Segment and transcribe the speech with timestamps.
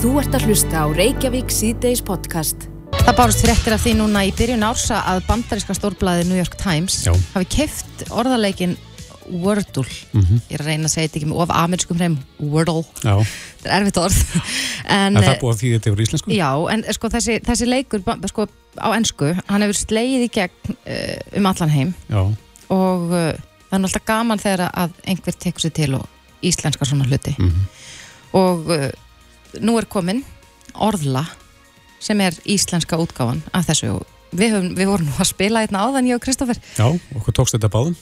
[0.00, 2.68] Þú ert að hlusta á Reykjavík síðdeis podcast.
[3.00, 7.02] Það bárust fréttir af því núna í byrjun ársa að bandaríska stórblæði New York Times
[7.06, 7.12] Já.
[7.34, 8.76] hafi keift orðarleikin
[9.30, 9.84] Wordle.
[10.16, 10.40] Mhm.
[10.50, 12.16] Ég er að reyna að segja þetta ekki með of amerískum hreim.
[12.40, 12.82] Wordle.
[13.04, 13.14] Já,
[13.60, 14.20] Þetta er erfitt orð.
[14.90, 16.30] En, en það er búið að því þetta yfir íslensku?
[16.34, 18.00] Já, en sko, þessi, þessi leikur
[18.32, 18.46] sko,
[18.80, 22.22] á ennsku, hann hefur slegið í gegn uh, um allan heim Já,
[22.74, 23.28] og uh,
[23.68, 26.08] það er nú alltaf gaman þegar að einhver tekur sér til og
[26.42, 27.68] íslenskar svona hluti Mhm.
[28.40, 28.88] og uh,
[29.58, 30.22] nú er komin
[30.74, 31.24] orðla
[32.00, 35.82] sem er íslenska útgáfan af þessu og við, höfum, við vorum nú að spila einna
[35.88, 36.86] áðan ég og Kristoffer já,
[37.18, 37.98] okkur tókst þetta báðum.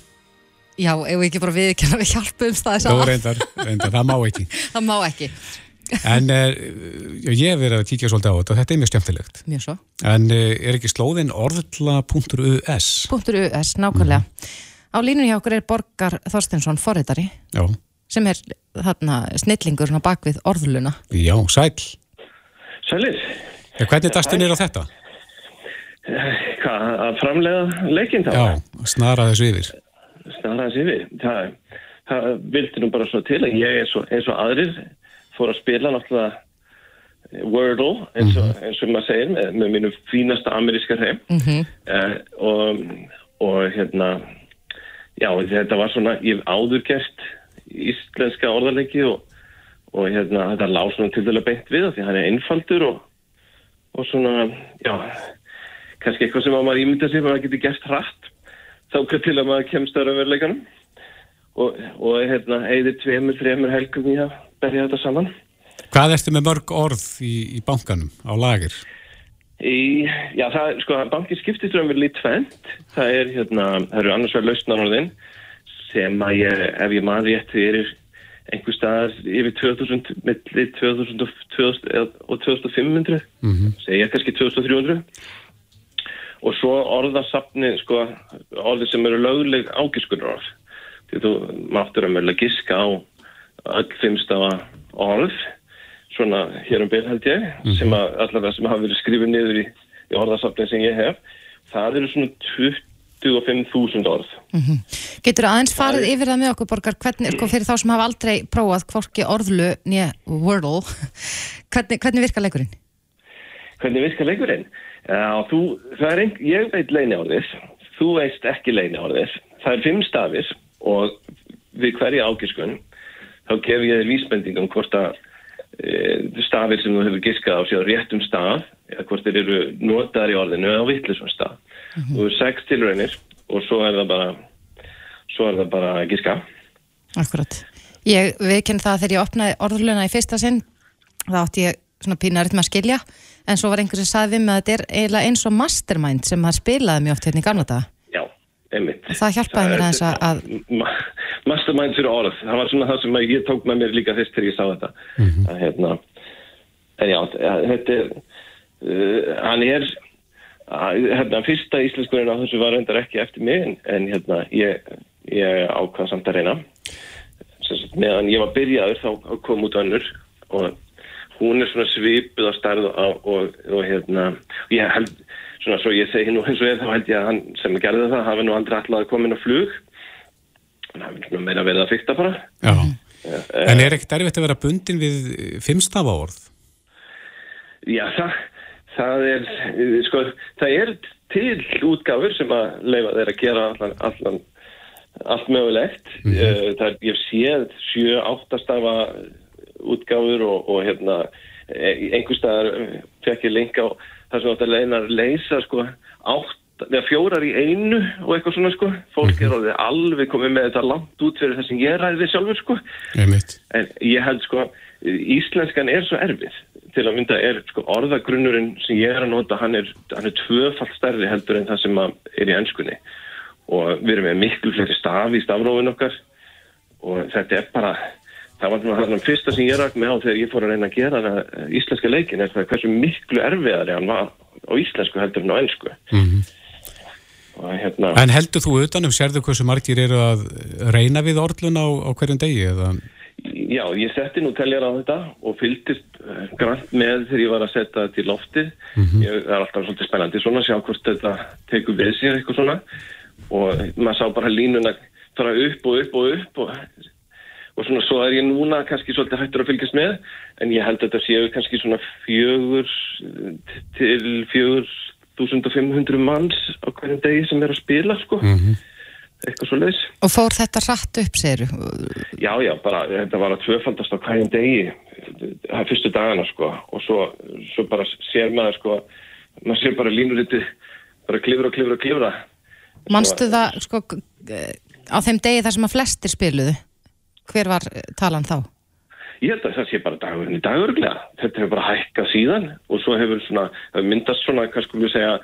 [0.79, 4.45] Já, ef við ekki bara við ekki hjálpum það Jó, reyndar, reyndar, það má ekki.
[4.75, 5.27] Það má ekki,
[6.05, 6.55] En er,
[7.25, 9.43] ég hef verið að kíkja svolítið á þetta og þetta er mjög skemmtilegt.
[9.49, 9.75] Mjög svo.
[10.13, 12.89] En eh, er ekki slóðin orðla.us?
[13.09, 14.21] US, nákvæmlega.
[14.93, 17.29] Á línunni hjá okkur er Borgar Þorstinsson forritari.
[17.57, 17.65] Já,
[18.09, 18.41] sem er
[18.79, 21.75] þarna snillingur á bakvið orðluna já, sæl
[22.89, 23.19] Sælir,
[23.77, 24.87] ja, Hvernig dastu nýr á þetta?
[26.09, 28.33] hvað, að framlega leikinn þá?
[28.33, 28.47] Já,
[28.89, 29.71] snara þessu yfir
[30.39, 31.05] Snarað sér við.
[31.23, 31.47] Það,
[32.11, 34.75] það vildi nú bara svo til að ég eins og, eins og aðrir
[35.39, 36.45] fór að spila náttúrulega
[37.45, 41.19] Wordle, eins og, eins og maður segir, með, með mínu fínasta ameríska hreim.
[41.29, 42.81] mm Uh, og,
[43.41, 44.09] og hérna,
[45.17, 47.23] já, þetta var svona, ég áður gert
[47.69, 49.21] íslenska orðarleiki og,
[49.95, 52.99] og hérna, þetta lág svona til dæla beint við því hann er einfaldur og,
[53.99, 54.49] og svona,
[54.85, 54.95] já,
[56.05, 58.31] kannski eitthvað sem að maður ímynda sér, maður getur gert hratt,
[58.93, 60.61] þá til að maður kemst að raunveruleikanum
[61.59, 65.33] og, og hérna, eigðir tveimur, þreimur helgum í að berja þetta saman.
[65.89, 68.75] Hvað ertu með mörg orð í, í bankanum á lagir?
[69.59, 70.07] Í,
[70.39, 72.71] já, það, sko, bankið skiptist raunverulega í tvent.
[72.95, 75.09] Það er, hérna, það eru annars vegar lausnarorðin
[75.93, 77.81] sem að ég, ef ég man rétt, er
[78.53, 83.75] einhver staðar yfir 2000, milli 2000 og 2000 eða- og 2500, Mhm.
[83.85, 85.03] segja kannski 2300.
[86.43, 88.07] Og svo orðasafni, sko,
[88.53, 90.49] orði sem eru lögleg ágiskunar orð.
[91.11, 91.33] Því þú
[91.71, 92.87] máttur að mögulega giska á
[93.67, 94.63] öll fimmstafa
[94.95, 95.33] orð,
[96.17, 99.67] svona hér um bil held ég, sem að allavega sem hafa verið skrifið niður í,
[100.11, 101.17] í orðasafni sem ég hef.
[101.73, 102.31] Það eru svona
[103.25, 104.35] 25.000 orð.
[105.27, 108.35] Getur aðeins farið yfir það með okkur borgar hvernig, sko, fyrir þá sem hafa aldrei
[108.47, 110.83] prófað hvorki orðlu nýja Wordle
[111.75, 112.71] hvernig, hvernig virkar leikurinn?
[113.83, 114.69] Hvernig virkar leikurinn?
[115.09, 115.63] Já, þú,
[115.99, 117.51] það er ein, ég veit leini orðis,
[117.99, 119.35] þú veist ekki leini orðis.
[119.65, 120.53] Það er fimm stafir
[120.87, 121.17] og
[121.79, 122.77] við hverja ágiskun
[123.49, 125.17] þá gef ég þér vísbendingum hvort að
[125.81, 130.33] e, stafir sem þú hefur giskað á sér réttum staf eða hvort þeir eru notaðar
[130.35, 131.57] í orðinu eða á vittlisum staf.
[132.13, 134.31] Þú er sex tilraunir og svo er það bara
[135.35, 136.39] svo er það bara að giska.
[137.19, 137.61] Akkurat.
[138.09, 140.63] Ég viðkynna það að þegar ég opnaði orðluna í fyrsta sinn
[141.29, 142.99] þá átti ég svona pínaritt með að skilja
[143.49, 146.29] en svo var einhver sem sagði við mig að þetta er eiginlega eins og mastermind
[146.29, 148.23] sem maður spilaði mjög oft hérna í gamla daga Já,
[148.77, 149.07] einmitt.
[149.09, 150.93] og það hjálpaði mér aðeins að, að Ma
[151.49, 154.51] mastermind fyrir orð það var svona það sem ég tók með mér líka fyrst þegar
[154.51, 154.91] ég sá þetta
[155.49, 155.95] að, hérna,
[156.99, 157.19] en já,
[157.73, 159.95] þetta er uh, hann er að,
[160.69, 164.85] hérna, fyrsta íslenskurinn á þessu var reyndar ekki eftir mig en, en hérna, ég,
[165.33, 166.59] ég ákvað samt að reyna
[167.65, 170.05] sagt, meðan ég var byrjaður þá kom út önnur
[170.49, 170.77] og
[171.39, 174.31] hún er svona svipuð á stærð og, og, og hérna,
[174.75, 175.13] ég held
[175.63, 178.11] svona svo ég segi nú eins og ég þá held ég að hann sem gerði
[178.13, 179.77] það hafi nú aldrei alltaf að koma inn á flug
[180.95, 182.75] en það finnst nú meira verið að fykta bara Já.
[183.29, 185.17] Eh, En er ekkert erfitt að vera bundin við
[185.65, 186.39] fimmstafa orð?
[187.89, 188.37] Já, það,
[188.99, 189.49] það er
[190.09, 190.23] sko,
[190.61, 190.95] það er
[191.33, 194.41] til útgáfur sem að leifa þeir að gera allan, allan
[195.25, 196.15] allt mögulegt.
[196.25, 198.95] Mm það er, ég séð sjö, áttastafa
[199.79, 201.19] útgáfur og, og hérna
[201.69, 202.95] e- einhvers staðar eh,
[203.27, 203.87] fekk ég link á
[204.31, 208.57] það sem átt að leina að leysa sko átt, eða fjórar í einu og eitthvað
[208.57, 211.97] svona sko, fólk er orðið alveg komið með þetta langt út fyrir það sem ég
[212.03, 212.79] ræði sjálfur sko.
[213.19, 213.57] Einmitt.
[213.75, 214.69] En ég held sko,
[215.05, 216.55] íslenskan er svo erfið.
[216.97, 220.35] Til að mynda er sko, orðagrunnurinn sem ég er að nota, hann er, hann er
[220.41, 222.97] tvöfalt stærri heldur en það sem er í ennskunni.
[223.69, 226.17] Og við erum með miklu fleiri stafi í stafrófin okkar
[227.05, 227.93] og þetta er bara,
[228.59, 230.97] það var það fyrsta sem ég ræk með á þegar ég fór að reyna að
[230.97, 234.33] gera það eh, íslenska leikin er það hversu miklu erfiðari hann var
[234.67, 235.93] á íslensku heldur en á ennsku.
[236.15, 236.41] Mhm.
[237.59, 238.11] Og hérna...
[238.23, 240.45] En heldur þú utanum, sérðu hversu margir eru að
[240.95, 242.67] reyna við orðlun á, á hverjum degi?
[242.71, 242.93] Eða?
[243.69, 247.65] Já, ég setti nú teljar á þetta og fylgdist eh, grannt með þegar ég var
[247.67, 248.71] að setja þetta í loftið.
[249.27, 251.35] ég, það er alltaf svolítið spennandi svona að sjá hvort þetta
[251.69, 252.79] tekur við sér eitthvað svona.
[253.49, 254.95] Og maður sá bara línuna
[255.39, 256.73] fara upp og upp og upp og,
[257.77, 260.17] og svona svo er ég núna kannski svolítið hættur að fylgjast með
[260.65, 262.91] en ég held að þetta séu kannski svona fjögur
[263.99, 264.89] til fjögur
[265.39, 268.41] 1500 manns á hverjum degi sem er að spila sko
[269.47, 271.65] eitthvað svo leiðis Og fór þetta rætt upp, segir
[272.41, 274.83] Já, já, bara þetta var að tvöfaldast á hverjum degi
[275.69, 277.19] það er fyrstu dagana sko og svo,
[277.75, 279.01] svo bara sér maður sko
[279.65, 280.63] maður sér bara línuriti
[281.29, 282.33] bara klifra, klifra, klifra
[283.13, 284.03] Manstu það, sko,
[285.09, 286.75] á þeim degi þar sem að flestir spiluðu?
[287.49, 288.59] Hver var eh, talan þá?
[289.39, 291.23] Ég held að það sé bara dagurinn í dagurglega.
[291.39, 293.69] Þetta hefur bara hækkað síðan og svo hefur svona,
[294.03, 295.37] myndast svona, hvað skulum við segja,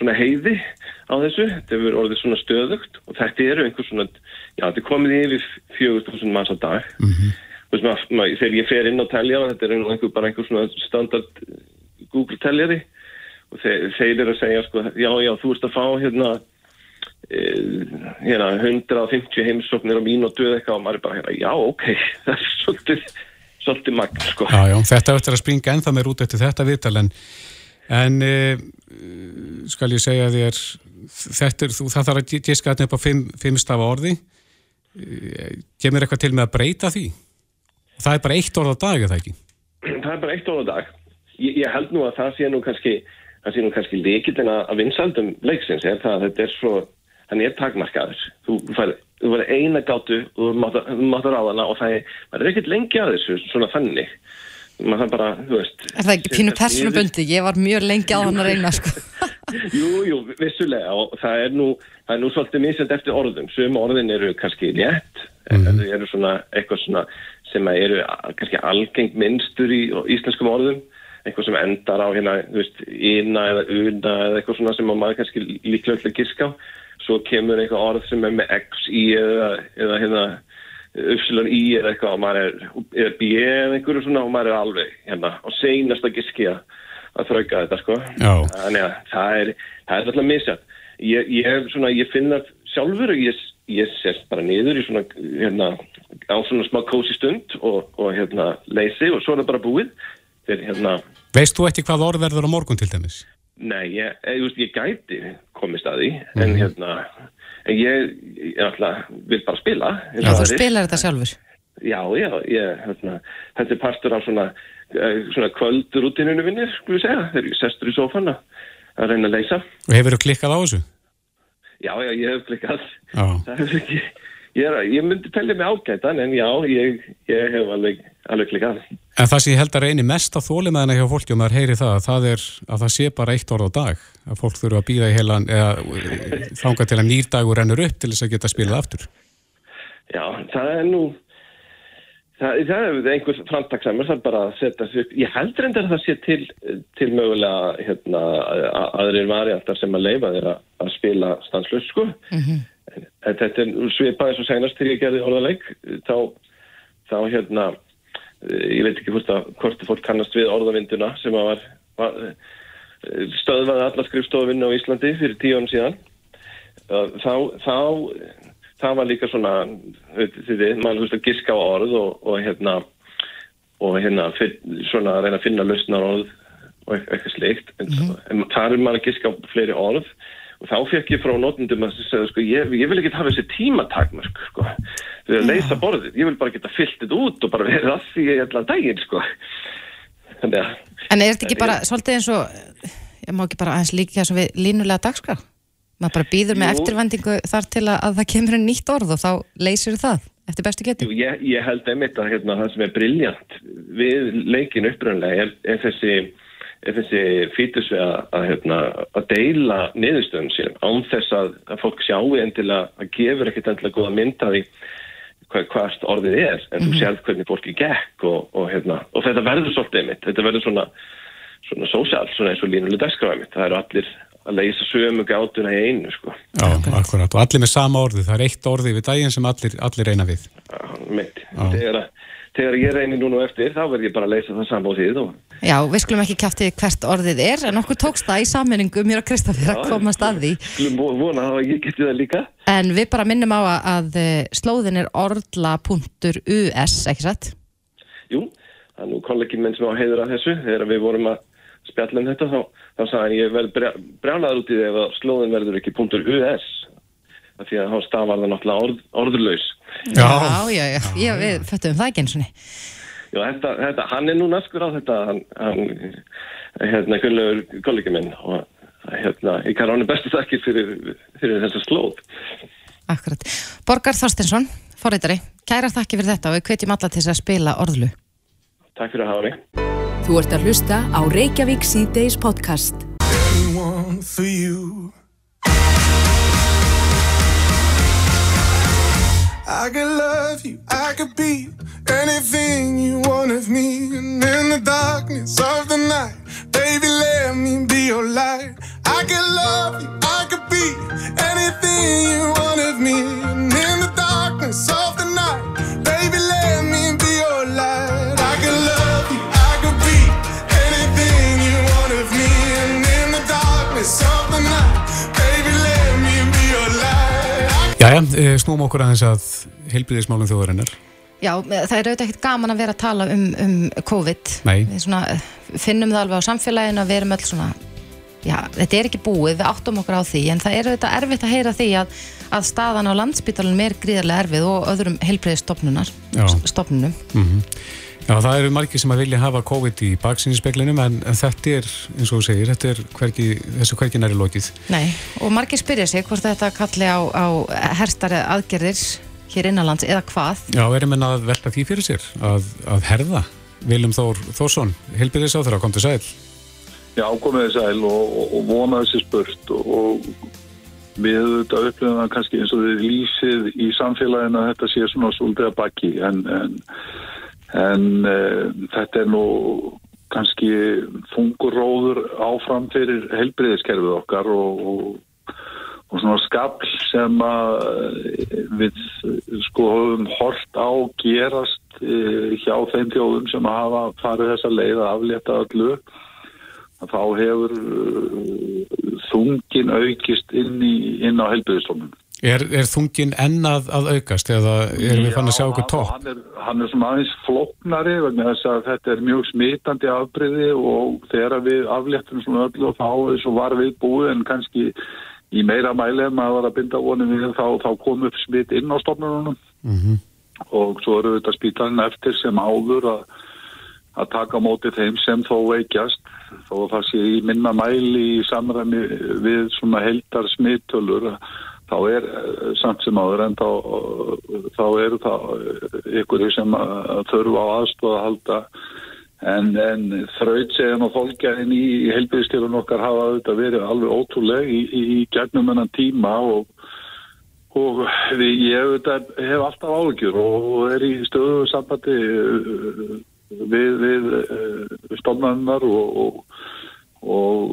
[0.00, 0.56] svona heiði
[1.06, 1.46] á þessu.
[1.52, 4.08] Þetta hefur orðið svona stöðugt og þetta eru einhver svona,
[4.56, 5.48] já þetta er komið yfir
[5.78, 6.88] 4000 manns á dag.
[6.98, 7.38] Mm -hmm.
[7.70, 10.66] Veist, maður, maður, þegar ég fer inn á telja, þetta er einhver, bara einhver svona
[10.88, 11.44] standard
[12.10, 12.80] Google teljari
[13.50, 16.30] og þeir, þeir eru að segja sko, já já þú ert að fá hérna
[17.30, 17.82] eh,
[18.22, 21.86] hérna 150 heimsóknir á mínútu eða eitthvað og maður er bara hérna, já ok,
[22.26, 23.06] það er svolítið
[23.60, 24.48] svolítið magn sko.
[24.50, 27.10] Já, já, þetta eftir að springa ennþá meir út eftir þetta viðtal en,
[27.90, 28.34] en e,
[29.70, 30.60] skal ég segja þér
[31.10, 35.50] þetta er, þú, það þarf að giska þetta upp á fimm, fimm stafa orði e,
[35.80, 37.08] kemur eitthvað til með að breyta því
[38.00, 39.34] það er bara eitt orð á dag, er það ekki?
[39.86, 40.88] Það er bara eitt orð á dag.
[41.40, 42.94] Ég, ég held nú að það sé nú kannski,
[43.44, 46.74] það sé nú kannski líkillin að vinsaldum leiksins er það að þetta er svo,
[47.32, 48.26] hann er takmarkaður.
[48.48, 48.94] Þú fær
[49.48, 53.40] eina gátu og þú að ráða hana og það er, er ekkert lengi að þessu,
[53.50, 54.14] svona þannig.
[54.80, 55.82] Bara, þú veist.
[55.92, 57.24] Er það ekki pínu persónubundi?
[57.28, 58.92] Ég var mjög lengi á hann að reyna, sko.
[59.74, 61.66] Jú, jú, vissulega og það er nú,
[62.06, 63.50] það er nú svolítið misjandi eftir orðum.
[63.54, 67.04] Sum orðin eru kannski létt, en þau eru svona eitthvað svona
[67.50, 68.00] sem að eru
[68.38, 69.80] kannski algengt minnstur í
[70.14, 70.78] íslenskum orðum,
[71.26, 75.00] eitthvað sem endar á hérna, þú veist, ína eða una eða eitthvað svona sem að
[75.02, 76.50] maður kannski líklega til að giska á.
[77.00, 79.50] Svo kemur eitthvað orð sem er með x í eða,
[79.80, 80.24] eða hérna
[80.94, 82.54] uppsilon í eða eitthvað og maður er,
[82.98, 86.62] eða b eða einhverju svona og maður er alveg hérna og seinast að giski að
[87.18, 88.32] að þrauka þetta sko Já.
[88.54, 89.52] þannig að það er,
[89.88, 90.76] það er alltaf misjætt
[91.10, 92.40] ég, ég, svona, ég finna
[92.74, 95.02] sjálfur og ég, ég sest bara niður í svona,
[95.40, 95.72] hérna,
[96.30, 99.92] á svona smá kósi stund og, og hérna leysi og svo er það bara búið
[100.46, 100.96] þegar hérna,
[101.34, 103.22] Veist þú ekki hvað orð verður á morgun til dæmis?
[103.60, 105.18] nei, ég, ég, ég, ég gæti
[105.58, 106.10] komist að því,
[106.40, 106.94] en hérna
[107.68, 108.14] en ég,
[108.50, 111.32] ég alltaf vil bara spila eins og Þú spilar þetta sjálfur.
[111.80, 113.18] Já, já, ég, hérna,
[113.56, 114.46] þetta er partur af svona,
[114.92, 118.34] eh, svona kvöldrútininu minni, skulum við segja, þegar ég sestur í sófanna
[119.00, 119.60] að reyna að leysa.
[119.88, 120.80] Og hefur þú klikkað á þessu?
[121.80, 122.82] Já, já, ég hef klikkað.
[123.14, 123.24] Já.
[123.46, 124.00] Það er ekki,
[124.60, 127.00] ég, er, ég myndi tellja mig ágætan, en já, ég,
[127.32, 128.82] ég hef alveg, alveg klikkað.
[129.20, 131.74] En það sem ég held að reyni mest á þólimaðina hjá fólki og maður heyri
[131.76, 134.04] það, það er að það sé bara eitt orð á dag.
[134.30, 137.98] Að fólk þurfa að býða í heilan eða eh, þanga til að nýrdagur rennur upp
[138.00, 139.04] til þess að geta spilað aftur.
[140.14, 140.22] Já,
[140.54, 141.02] það er nú,
[142.40, 145.12] það, það er einhvers framtaksamur, það er bara að setja sig upp.
[145.20, 146.40] Ég held reyndar að það sé til,
[147.02, 148.24] til mögulega, hérna,
[148.80, 152.08] að- aðrir variantar sem að leifa þeir að, að spila stanslust, sko.
[152.96, 155.68] En þetta er svipað eins og senast þegar ég gerði orðaleik
[156.08, 156.16] þá,
[157.12, 157.68] þá hérna
[158.48, 161.64] ég veit ekki hvort að hvort fólk kannast við orðavinduna sem að var,
[162.00, 165.98] var eh, stöðvaði alla skrifstofinnu á Íslandi fyrir tíu án síðan.
[166.88, 167.34] Eh, þá,
[167.66, 167.76] þá
[168.80, 169.54] það var líka svona
[170.16, 172.78] þú veist að giska á orð og, og hérna
[173.80, 174.28] og hérna
[174.90, 176.28] svona að reyna að finna lausnar orð
[176.88, 177.92] og eit- eitthvað slikt en,
[178.32, 180.08] en þar er maður að giska á fleiri orð
[180.60, 183.46] og þá fekk ég frá notendum að segja sko, ég, ég vil ekki hafa þessi
[183.54, 184.66] tímatakmörk sko,
[185.28, 186.18] við að leysa borðið.
[186.20, 189.22] Ég vil bara geta fyllt þetta út og bara verið að því allan daginn sko.
[190.40, 190.74] Þannig að
[191.10, 192.90] En er þetta ekki bara svolítið eins og,
[193.24, 195.38] ég má ekki bara aðeins líka svo við línulega dagskrá?
[196.00, 199.20] Maður bara býður með eftirvendingu þar til að, að það kemur einn nýtt orð og
[199.20, 201.08] þá leysir það eftir bestu Jú, getu.
[201.14, 203.58] ég, ég held einmitt að hérna, það sem er briljant
[204.00, 206.14] við leikin uppröðanlega er, er þessi,
[206.86, 207.22] þessi
[207.56, 208.78] fítus við að, að, hérna,
[209.18, 213.96] að deila niðurstöðum sínum án þess að, að fólk sjáu endilega að gefur ekkert endilega
[213.98, 214.62] góða mynd af því
[215.50, 219.44] hvað, hvað orðið er en þú sérð hvernig fólki gekk og, og, hérna, og þetta
[219.50, 220.86] verður svolítið einmitt þetta verður svona
[221.68, 224.10] svona sósjál, svona eins og línuleg dagskráði mitt það eru allir
[224.48, 227.34] að leysa sömu gátuna í einu sko Já, akkurat.
[227.34, 228.24] Og allir með sama orði.
[228.26, 230.46] Það er eitt orði við daginn sem allir, allir reyna við.
[230.70, 230.80] Já,
[231.12, 231.42] mitt.
[231.56, 232.26] Þegar, að-
[232.60, 235.30] þegar ég reynir núna eftir þá verð ég bara að leysa það saman á og
[235.64, 239.20] Já, við skulum ekki kjátti hvert orðið er en okkur tókst það í sammenningu mér
[239.22, 240.52] og Kristoffer að komast að því.
[240.60, 244.44] skulum vo- vona að ég geti það líka En við bara minnum á að, eh,
[244.54, 247.54] slóðin er orla.us, ekki satt?
[248.30, 248.46] Jú,
[248.96, 251.38] það er nú kollegin minn sem á heiður að þessu þegar við vorum að
[251.90, 252.60] spjalla um þetta þá,
[253.00, 253.90] þá sagði ég brjá,
[254.22, 256.79] brjálaður út í því að slóðin verður ekki .us
[257.68, 259.66] því að þá stafar það náttúrulega orð, orðlaus.
[260.16, 260.30] Já,
[260.70, 262.66] já, já, já, við föttum það ekki eins og niður.
[263.30, 265.80] Já, þetta, þetta, hann er nú naskur á þetta, hann, hann
[266.80, 268.64] hérna, kunnlegur kollegi minn og
[269.14, 272.18] hérna, ég kann ráni bestu þakkir fyrir, fyrir þessa slóð.
[273.10, 273.46] Akkurat.
[273.86, 274.66] Borgar Þorstinsson,
[274.98, 278.10] forreitari, kæra þakki fyrir þetta og við kvetjum alla til þess að spila orðlu.
[278.98, 279.54] Takk fyrir að hafa mig.
[280.26, 283.06] Þú ert að hlusta á Reykjavík C-Days podcast.
[289.72, 291.68] I could love you, I could be
[292.08, 294.06] anything you want of me.
[294.16, 296.34] And in the darkness of the night,
[296.72, 298.74] baby, let me be your light.
[299.06, 300.86] I could love you, I could be
[301.38, 303.22] anything you want of me.
[303.22, 305.62] And in the darkness of the night,
[306.02, 308.34] baby, let me be your light.
[308.42, 310.18] I could love you, I could be
[310.82, 312.50] anything you want of me.
[312.82, 314.20] And in the darkness
[318.10, 319.44] Jæja, eh, snúum okkur aðeins að
[319.92, 320.90] heilbyrðismálum þjóðarinnar.
[321.40, 323.76] Já, það er auðvitað ekkert gaman að vera að tala um, um
[324.10, 324.56] COVID.
[324.68, 324.80] Nei.
[324.90, 325.20] Við svona,
[325.70, 327.68] finnum það alveg á samfélaginu að við erum öll svona,
[328.44, 331.46] já, þetta er ekki búið, við áttum okkur á því, en það er auðvitað erfitt
[331.46, 332.18] að heyra því að,
[332.58, 336.12] að staðan á landsbytalunum er gríðarlega erfið og öðrum heilbreyðistofnunum.
[336.36, 336.46] Já.
[336.68, 337.16] Stofnunum.
[338.26, 341.88] Já, það eru margir sem að vilja hafa COVID í baksinnispeglinum en, en þetta er,
[342.16, 343.46] eins og þú segir, þetta er hvergi,
[343.78, 344.68] þessu hvergi næri lokið.
[344.92, 345.06] Nei,
[345.40, 347.46] og margir spyrja sig hvort þetta kalli á, á
[347.98, 349.00] herstari aðgerðir
[349.50, 350.62] hér innanlands eða hvað.
[350.76, 353.42] Já, erum en að velta því fyrir sér, að, að herða.
[353.88, 356.20] Viljum Þór Þórsson, heilbyrðis á þeirra, kom til sæl.
[357.16, 360.60] Já, komið þið sæl og, og, og vona þessi spurt og, og
[361.20, 365.32] við auðvitað upplifum það kannski eins og þið lýsið í samfélaginu að þetta sé svona
[365.36, 366.76] svolítið að baki en, en,
[367.78, 369.44] en uh, þetta er nú
[370.30, 370.70] kannski
[371.32, 375.54] þungur róður áfram fyrir helbriðiskerfið okkar og, og,
[376.10, 379.00] og svona skapl sem eh, við
[379.66, 380.90] sko höfum hort á
[381.22, 385.92] gerast uh, hjá þeim þjóðum sem hafa farið þessa leið að aflétta öllu
[387.10, 388.98] þá hefur uh,
[389.30, 390.96] þungin aukist inn, í,
[391.26, 392.12] inn á helbriðistofnun.
[392.40, 396.12] Er, er þungin enn að, að aukast eða erum við fann að sjá okkur topp?
[396.14, 400.70] Hann er, hann er svona aðeins floknari vegna þess að þetta er mjög smitandi afbreyði
[400.72, 404.86] og þegar við afléttum svona öllu og þá og var við búið en kannski
[405.50, 408.72] í meira mæli en maður var að binda vonum við þá, þá kom upp smitt
[408.72, 409.56] inn á stofnunum
[410.70, 413.22] og svo eru þetta spítalinn eftir sem áður að,
[414.16, 416.20] að taka á móti þeim sem þó veikjast.
[416.68, 419.02] Þó að það sé í minna mæli í samræmi
[419.44, 421.34] við svona heldar smittölur
[421.90, 423.68] þá er eh, samt sem áður en þá,
[424.78, 425.46] þá eru það
[426.22, 428.60] ykkur sem að þurfa á aðstofa að halda.
[429.40, 430.02] En, en
[430.36, 435.72] þrautsegan og fólkjæðin í, heilbyrðstjórun okkar hafa auðvitað verið alveg ótrúleg í, í, í gegnum
[435.72, 436.66] hennan tíma og,
[437.80, 438.02] og
[438.36, 443.16] við, ég auðvitað hef alltaf áhugjur og er í stöðu sambandi eh,
[443.50, 446.49] við, við eh, stofnannar og, og
[447.30, 447.72] og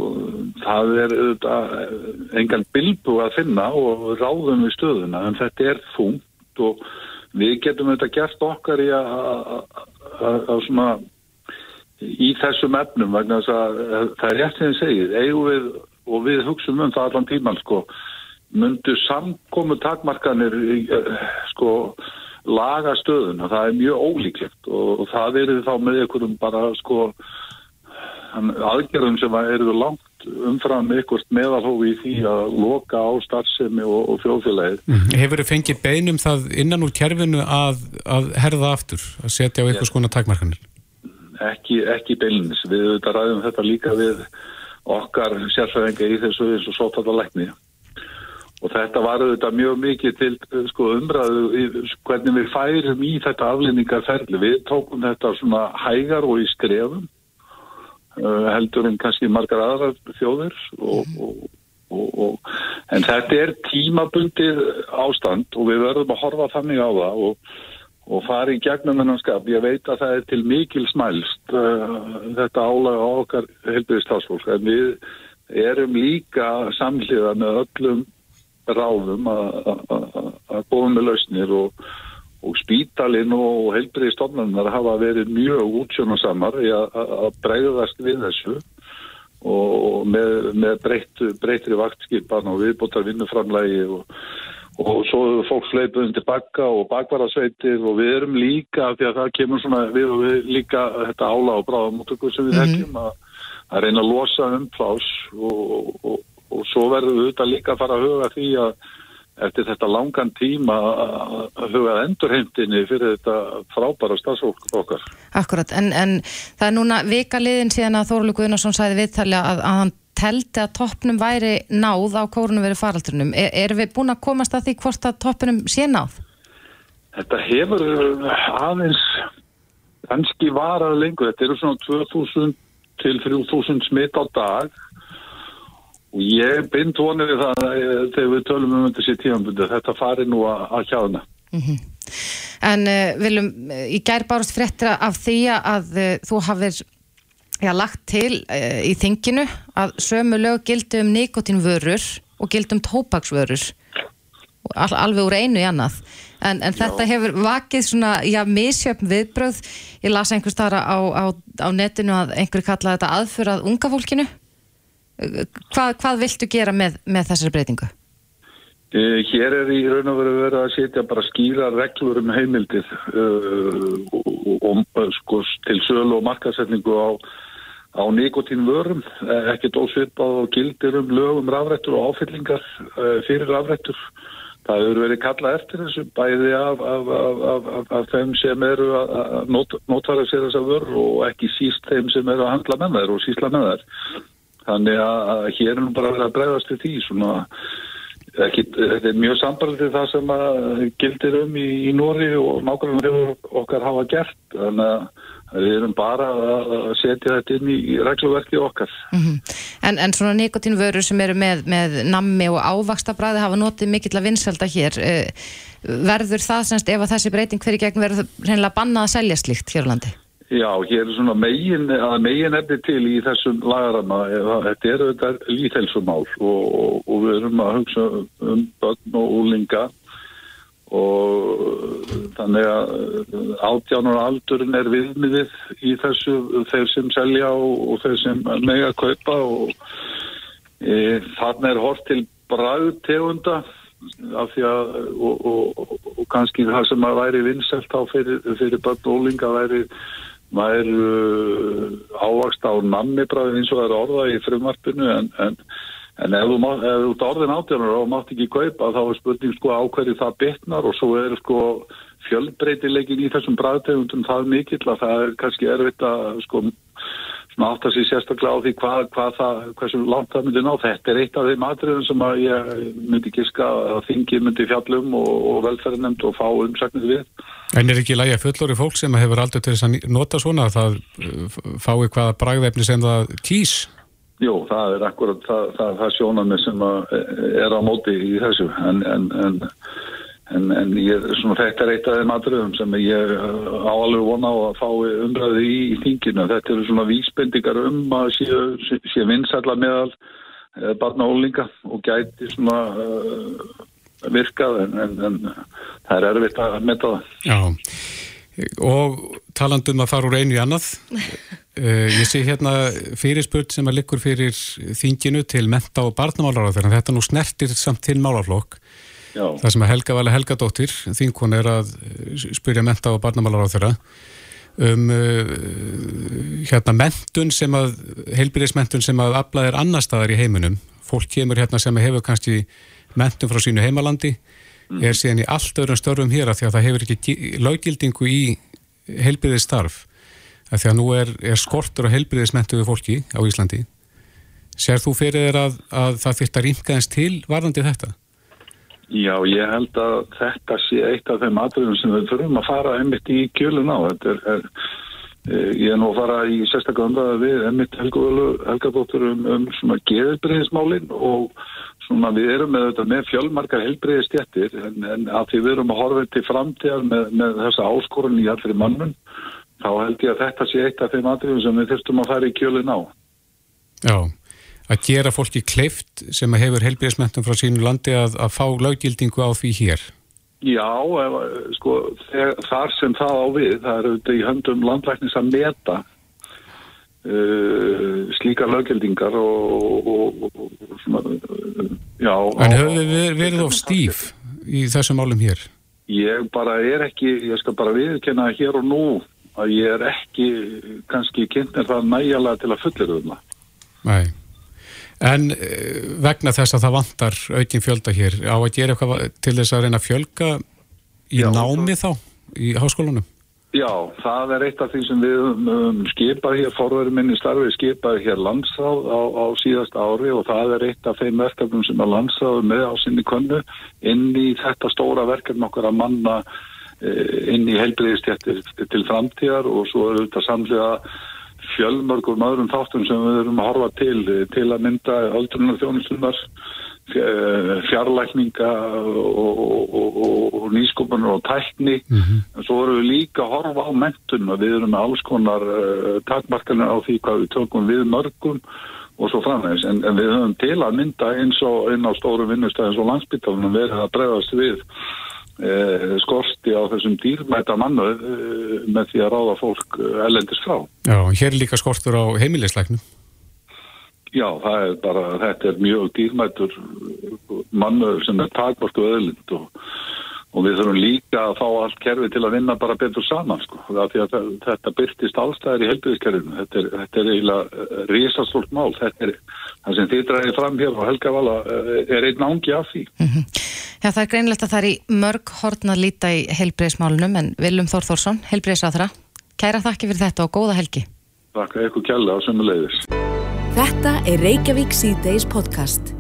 [0.62, 1.76] það er auðvitað
[2.42, 5.24] engan bilbu að finna og ráðum við stöðuna.
[5.28, 6.82] En þetta er þungt og
[7.38, 10.90] við getum auðvitað gert okkar í að svona
[12.02, 15.72] í þessum efnum vegna þess að það er rétt sem þið segið eigum við
[16.08, 17.82] og við hugsaum um það allan tíman sko
[18.56, 20.54] myndu samkomu takmarkanir
[21.52, 21.72] sko
[22.48, 27.10] laga stöðuna, það er mjög ólíklegt og, það er þá með einhverjum bara sko
[28.38, 34.24] aðgerðum sem eru langt umfram ykkurt meðalhófi í því að loka á starfsemi og, og
[34.24, 34.82] fjóðfélagið.
[34.88, 35.06] Mm.
[35.22, 39.68] Hefur þið fengið beinum það innan úr kerfinu að, að herða aftur, að setja á
[39.70, 40.60] einhvers konar takmarkanir?
[41.52, 42.64] Ekki, ekki beinins.
[42.68, 44.26] Við auðvitað ræðum þetta líka við
[44.98, 47.50] okkar sérfæðinga í þessu eins og sótattalækni.
[48.58, 51.68] Og þetta var auðvitað mjög mikið til sko, umræðu
[52.08, 54.42] hvernig við færum í þetta aflýningarferli.
[54.42, 57.06] Við tókum þetta svona hægar og í skrefum
[58.18, 61.48] heldur en kannski margar aðrar þjóðir og, og,
[62.26, 62.52] og,
[62.94, 64.62] en þetta er tímabundið
[65.06, 67.26] ástand og við verðum að horfa þannig á það
[68.08, 69.48] og fara í gegnum hennan skap.
[69.52, 71.96] Ég veit að það er til mikil smælst uh,
[72.38, 76.48] þetta álaga á okkar helbriðstafsfólk en við erum líka
[76.78, 78.06] samhliða með öllum
[78.68, 81.86] ráðum að góða með lausnir og,
[82.46, 88.58] og spítalinn og heilbriðistofnanar hafa verið mjög útsjónasamar í að bregðast við þessu
[89.48, 94.16] og með, með breytt, breytri vaktskipan og viðbótar vinnuframlægi og,
[94.82, 99.64] og svo fólk fleipuðin tilbaka og bakvarasveitir og við erum líka, því að það kemur
[99.64, 103.06] svona við og við líka þetta ála og bráðamótökur sem við þekkjum mm -hmm.
[103.06, 107.74] að, að reyna að losa um plás og, og og svo verðum við auðvitað líka
[107.74, 108.72] að fara að huga því að
[109.46, 110.76] eftir þetta langan tíma
[111.58, 115.06] að huga endurheimtinni fyrir þetta frábæra stafsfólk okkar.
[115.38, 119.62] Akkurat, en, en það er núna vika liðin síðan að Þóruður Guðnarsson sæði viðtalja að,
[119.62, 123.34] að hann teldi að toppnum væri náð á kórunum verið faraldrunum.
[123.38, 126.18] Er, erum við búin að komast að því hvort að toppnum sé náð?
[127.18, 127.84] Þetta hefur
[128.62, 129.04] aðeins
[130.08, 131.30] kannski varað lengur.
[131.32, 132.56] Þetta eru svona 2000
[133.02, 134.74] til 3000 smitt á dag
[136.16, 140.28] og ég bind vonið við það eh, þegar við tölum um þessi tímanbundi þetta fari
[140.30, 141.24] nú að, hjána.
[141.52, 141.80] Mm -hmm.
[142.68, 146.82] En uh, viljum í gær bárast fréttra af því að uh, þú hafið
[147.62, 149.46] já, lagt til uh, í þinginu
[149.76, 152.04] að sömu lög gildi um nikotínvörur
[152.40, 153.74] og gildi um tópaksvörur
[154.76, 156.02] All, alveg úr einu í annað.
[156.44, 159.62] En, en þetta hefur vakið svona já, misjöfn viðbröð
[160.04, 161.24] ég las einhvers þar á, á,
[161.64, 164.28] á netinu að einhver kallaði þetta aðfyrað unga fólkinu
[165.18, 167.88] Hvað, hvað viltu gera með, með þessari breytingu?
[168.96, 172.86] Uh, hér er í raun og veru verið að setja bara skýra reglur um heimildir
[173.12, 173.98] uh,
[174.64, 177.10] og sko, til sölu og markasetningu á,
[178.00, 179.02] á nikotínvörum,
[179.56, 183.98] ekkert ósvipað og gildir um lögum rafrættur og áfyllingar uh, fyrir rafrættur.
[184.68, 187.12] Það hefur verið kallað eftir þessu bæði af, af,
[187.52, 192.34] af, af þeim sem eru að notfæra sér þessa vörð og ekki síst þeim sem
[192.34, 193.86] eru að handla með þær og sísla með þær.
[194.68, 197.32] Þannig að hér er nú bara verið að bregðast til því svona,
[198.48, 200.34] ekki, þetta er mjög sambarðið það sem
[201.02, 203.24] gildir um í, í Nóri og nákvæmlega
[203.62, 204.38] okkar hafa gert.
[204.56, 204.92] Þannig
[205.48, 208.92] að við erum bara að setja þetta inn í regluverki okkar.
[209.14, 209.56] Mm -hmm.
[209.88, 214.28] en, en svona nikotínvörur sem eru með, með nammi og ávakstabræði hafa notið mikill að
[214.28, 215.00] vinselda hér.
[215.00, 215.32] Eh,
[215.88, 219.72] verður það semst ef að þessi breyting fyrir gegn verður reynilega bannað að selja slíkt
[219.72, 220.12] hér á landi?
[220.48, 221.90] Já, hér er svona megin,
[222.24, 224.22] megin efni til í þessum lagarama,
[224.64, 228.06] þetta er auðvitað líþelsumál og, og, og við erum að hugsa
[228.48, 229.82] um börn og úlinga
[230.96, 232.94] og þannig að
[233.68, 239.36] átjánar aldurinn er viðmiðið í þessu þeir sem selja og, og þeir sem mega kaupa
[239.50, 239.74] og
[240.80, 243.58] e, þannig er hort til bræðtegunda
[244.38, 244.96] af því að
[245.28, 249.84] og kannski það sem að væri vinnselt á fyrir, fyrir börn og úlinga væri
[250.56, 255.58] maður uh, ávakst á nammibræðin eins og það er orða í frumarpinu en, en,
[256.24, 256.58] en ef þú,
[257.20, 260.88] þú orðin átjónar og mátt ekki kaupa þá er spurning sko á hverju það bitnar
[260.88, 261.60] og svo er sko
[262.28, 266.64] fjölbreytilegin í þessum bræðtegundum það mikill að það er kannski erfitt að sko
[267.66, 270.72] átt að sé sérstaklega á því hvað, hvað það, hversu langt það myndi ná.
[270.84, 272.72] Þetta er eitt af þeim atriðum sem að ég
[273.10, 277.46] myndi giska að þingi myndi fjallum og, og velferðinemnd og fá umsaknið við.
[277.78, 280.78] En er ekki lægja fullori fólk sem hefur aldrei til þess að nota svona að
[280.78, 283.76] það uh, fái hvaða bragðefni sem það kýs?
[284.38, 286.84] Jú, það er akkurat það, það, það sjónami sem
[287.66, 289.56] er á móti í þessu en, en, en
[290.56, 294.52] En, en ég, svona, þetta er eitt af þeim aðröðum sem ég á alveg vona
[294.52, 294.88] á að fá
[295.26, 296.46] umræði í, í þinginu.
[296.54, 298.62] Þetta eru svona vísbendingar um að sé,
[299.12, 303.84] sé vinsalla meðal eh, barna og ólinga og gæti svona uh,
[304.32, 305.38] virkað en, en, en
[306.08, 307.36] það er erfitt að metta það.
[307.50, 307.60] Já,
[308.88, 309.20] og
[309.58, 310.94] talandum að fara úr einu í annað.
[311.76, 312.78] Uh, ég sé hérna
[313.20, 314.56] fyrirspurt sem að likur fyrir
[314.96, 316.96] þinginu til menta og barnamálar á þeirra.
[317.02, 318.80] Þetta nú snertir samt til málarflokk.
[319.38, 319.46] Já.
[319.62, 321.94] Það sem að Helga Vala Helgadóttir, þinkon er að
[322.58, 323.94] spyrja menta og barnamálar á þeirra
[324.78, 325.54] um uh,
[326.70, 327.96] hérna mentun sem að,
[328.38, 330.78] heilbyrðismentun sem að aflað er annar staðar í heiminum.
[331.08, 332.60] Fólk kemur hérna sem hefur kannski
[333.18, 334.36] mentun frá sínu heimalandi,
[334.92, 335.02] mm.
[335.02, 338.42] er síðan í allt öðrum störfum hér að því að það hefur ekki löggildingu í
[339.26, 340.04] heilbyrðisstarf.
[340.68, 343.86] Því að nú er, er skortur og heilbyrðismentu við fólki á Íslandi.
[344.78, 348.12] Sér þú fyrir þér að, að það fyrir að rýmkaðast til varðandi þetta?
[349.08, 352.96] Já, ég held að þetta sé eitt af þeim aðröðum sem við þurfum að fara
[353.00, 353.98] einmitt í kjölun á.
[354.04, 354.66] Er, er,
[355.48, 360.00] eh, ég er nú að fara í sérstaklega umræða við einmitt helgadóttur um, um svona
[360.12, 361.56] geðbreyðismálinn og
[362.04, 366.26] svona við erum með, með fjölmarkar helbreyðistjættir en, en að því við erum að horfa
[366.36, 369.16] til framtíðar með, með þessa áskorun í allri mannum
[369.84, 372.52] þá held ég að þetta sé eitt af þeim aðröðum sem við þurftum að fara
[372.52, 373.00] í kjölun á.
[374.04, 374.18] Já
[374.88, 379.52] að gera fólki kleift sem hefur helbriðismentum frá sínu landi að, að fá löggildingu á
[379.58, 380.06] því hér?
[380.66, 380.90] Já,
[381.78, 381.98] sko,
[382.32, 385.98] þegar, þar sem það á við, það eru þetta í höndum landlæknis að meta
[387.28, 392.36] uh, slíka löggildingar og, og, og svona, uh, já.
[392.66, 394.24] En höfum við verið á stíf
[394.66, 395.62] í þessum álum hér?
[396.10, 399.06] Ég bara er ekki, ég skal bara viðkenna hér og nú
[399.58, 400.48] að ég er ekki
[401.12, 403.42] kannski kynnt er það nægjala til að fullir um það.
[404.08, 404.26] Nei.
[405.18, 409.56] En eh, vegna þess að það vantar aukin fjölda hér, á að gera eitthvað til
[409.58, 410.52] þess að reyna að fjölga
[411.34, 412.12] í Já, námi þá
[412.58, 413.26] í háskólanum?
[413.76, 413.90] Já,
[414.24, 418.40] það er eitt af því sem við um, skipaði hér, forverið minni starfi skipaði hér
[418.40, 422.64] landsráð á, á síðast ári og það er eitt af þeim verkefnum sem að landsráðu
[422.72, 423.60] með á sinni könnu
[424.08, 426.38] inn í þetta stóra verkefn okkar að manna
[427.02, 430.90] eh, inn í heilbreyðistjættir til framtíðar og svo er þetta samlega
[431.76, 434.20] fjölmörgur öðrum þáttum sem við erum að horfa til
[434.54, 436.44] til að mynda aldrunar þjónustunar
[437.88, 438.72] fjarlækninga
[439.08, 439.60] og,
[439.96, 442.02] og, og, og nýskopunar og tækni.
[442.12, 445.64] En svo erum við líka að horfa á mentun og við erum með alls konar
[445.64, 448.60] uh, takmarkanir á því hvað við tökum við mörgum
[449.18, 452.46] og svo framvegs en, en við höfum til að mynda eins og einn á stóru
[452.52, 454.84] vinnustæðins og landsbyttalunum verið að bregðast við
[456.24, 460.76] skorti á þessum dýrmæta mannu uh, með því að ráða fólk ellendis frá.
[461.08, 463.02] Já, hér líka skortur á heimilisleiknum.
[464.36, 466.74] Já, það er bara, þetta er mjög dýrmætur
[467.72, 469.70] mannur sem er takvort og öðlind og,
[470.56, 473.80] og við þurfum líka að fá allt kerfi til að vinna bara betur saman, sko.
[473.92, 474.16] Að
[474.64, 476.56] þetta byrtist allstæðir í helbiðiskerfinu.
[476.62, 478.90] Þetta er, þetta er eiginlega risastórt mál.
[478.98, 479.34] Þetta er
[479.84, 481.58] það sem þið dræðir fram hér og Helga Vala
[482.08, 483.04] er einn ángi af því.
[483.20, 483.64] Mm -hmm.
[483.98, 487.90] Já, það er greinlegt að það er í mörg hortna líta í helbriðismálunum en Viljum
[487.90, 489.10] Þór Þórsson, helbriðisáþra,
[489.58, 491.08] kæra þakki fyrir þetta og góða helgi.
[491.58, 493.02] Takk eitthvað kjalla á sömu leiðis.
[493.78, 496.17] Þetta er Reykjavík C-Days podcast.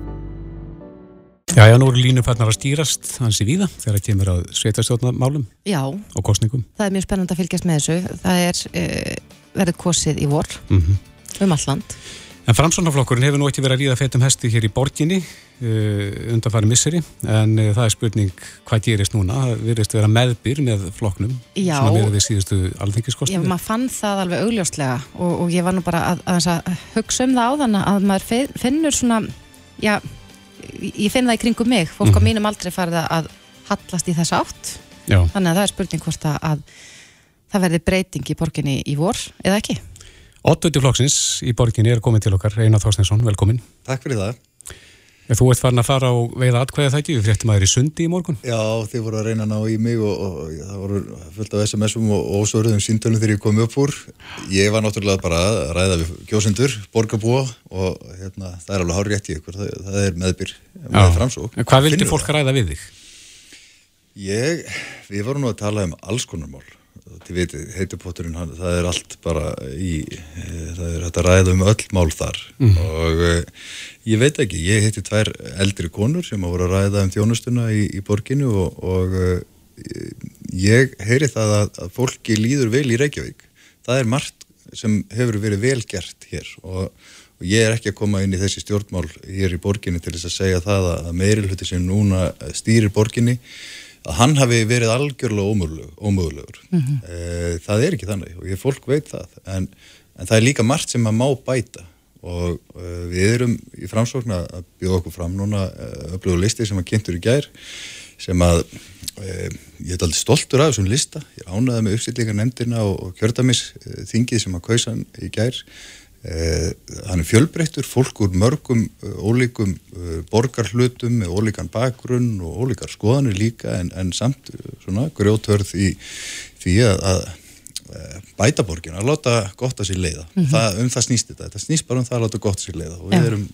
[1.56, 5.80] Já, já, nú eru línufarnar að stýrast hansi víða þegar það kemur að sveitarstjórnamálum Já,
[5.88, 6.66] og kostningum.
[6.76, 8.18] það er mjög spennand að fylgjast með þessu.
[8.22, 9.14] Það er uh,
[9.56, 10.98] verið kosið í vor Mm
[11.38, 11.84] um alland.
[12.48, 16.66] En framsónaflokkurinn hefur nú ekki verið að ríða feitum hesti hér í borginni uh, undanfæri
[16.66, 18.32] misseri en uh, það er spurning
[18.66, 19.34] hvað gerist núna.
[19.44, 21.78] Það virðist vera meðbyr með flokknum Já.
[21.84, 23.48] að vera við síðustu Já, alþengiskostningu.
[23.52, 27.28] maður fann það alveg augljóslega og, og ég var nú bara að, að, að hugsa
[27.28, 27.76] um það á þann
[30.82, 32.24] ég finn það í kringum mig, fólk á Mhm.
[32.28, 33.28] mínum aldrei farið að
[33.70, 34.78] hallast í þess átt,
[35.08, 36.60] Já, þannig að það er spurning hvort að, að
[37.54, 39.78] það verði breyting í borginni í vor eða ekki.
[40.48, 43.60] Oddviti flokksins í borginni er komin til okkar, Einar Þorstensson, velkomin.
[43.86, 44.36] Takk fyrir það.
[45.28, 47.66] Þú ert farin að fara á veiða atkvæða það ekki, við fréttum að það er
[47.66, 48.38] í sundi í morgun.
[48.48, 51.02] Já, þið voru að reyna að ná í mig og, og, og það voru
[51.36, 53.94] fullt af SMS-um og ósvörðum síntölum þegar ég kom upp úr.
[54.56, 59.12] Ég var náttúrulega bara að ræða við kjósendur, borgarbúa og hérna, það er alveg hár
[59.12, 60.56] rétt í ykkur, það, það er meðbyr
[60.88, 61.60] með framsók.
[61.60, 62.88] En hvað vildi fólk ræða við þig?
[64.18, 64.64] Ég,
[65.12, 66.64] við vorum nú að tala um alls konar mál.
[67.28, 71.64] Þið veitir, heitupotturinn, það er allt bara í, eh, það er hægt að ræða um
[71.72, 72.40] öll mál þar
[72.84, 73.68] og eh,
[74.12, 75.32] ég veit ekki, ég heiti tvær
[75.64, 79.40] eldri konur sem að voru að ræða um þjónustuna í, í borginu og, og eh,
[80.52, 83.48] ég heyri það að, að fólki líður vel í Reykjavík.
[83.88, 86.92] Það er margt sem hefur verið vel gert hér og,
[87.40, 90.32] og ég er ekki að koma inn í þessi stjórnmál hér í borginni til þess
[90.32, 93.38] að segja það að, að meiril sem núna stýrir borginni
[94.08, 96.60] að hann hafi verið algjörlega ómögulegur, ómögulegur.
[96.72, 99.38] Eh, það er ekki þannig og ég fólk veit það.
[99.46, 99.68] En,
[100.18, 101.84] en það er líka margt sem að má bæta
[102.28, 106.80] og uh, við erum í framsókn að bjóða okkur fram núna uh, upplöfu listi sem
[106.80, 107.46] að kynntur í gær
[108.18, 109.48] sem að uh,
[109.86, 111.22] ég er aldrei stoltur af þessum lista.
[111.38, 113.68] Ég ánaði með uppstillingar nefndina og, og kjördamis
[114.10, 115.62] þingið sem að kausa í gær
[116.28, 116.70] uh,
[117.10, 122.92] hann er fjölbreyttur fólk úr mörgum uh, ólíkum uh, borgarhlutum með ólíkan bakgrunn og ólíkar
[122.94, 124.52] skoðanir líka en, en samt
[124.86, 125.92] svona grjótörð í
[126.62, 127.22] því að, að
[127.96, 131.62] eh, bæta borgin, að láta gott að sér leiða það, um það snýst þetta, þetta
[131.64, 133.28] snýst bara um það að láta gott að sér leiða og við Já.
[133.30, 133.46] erum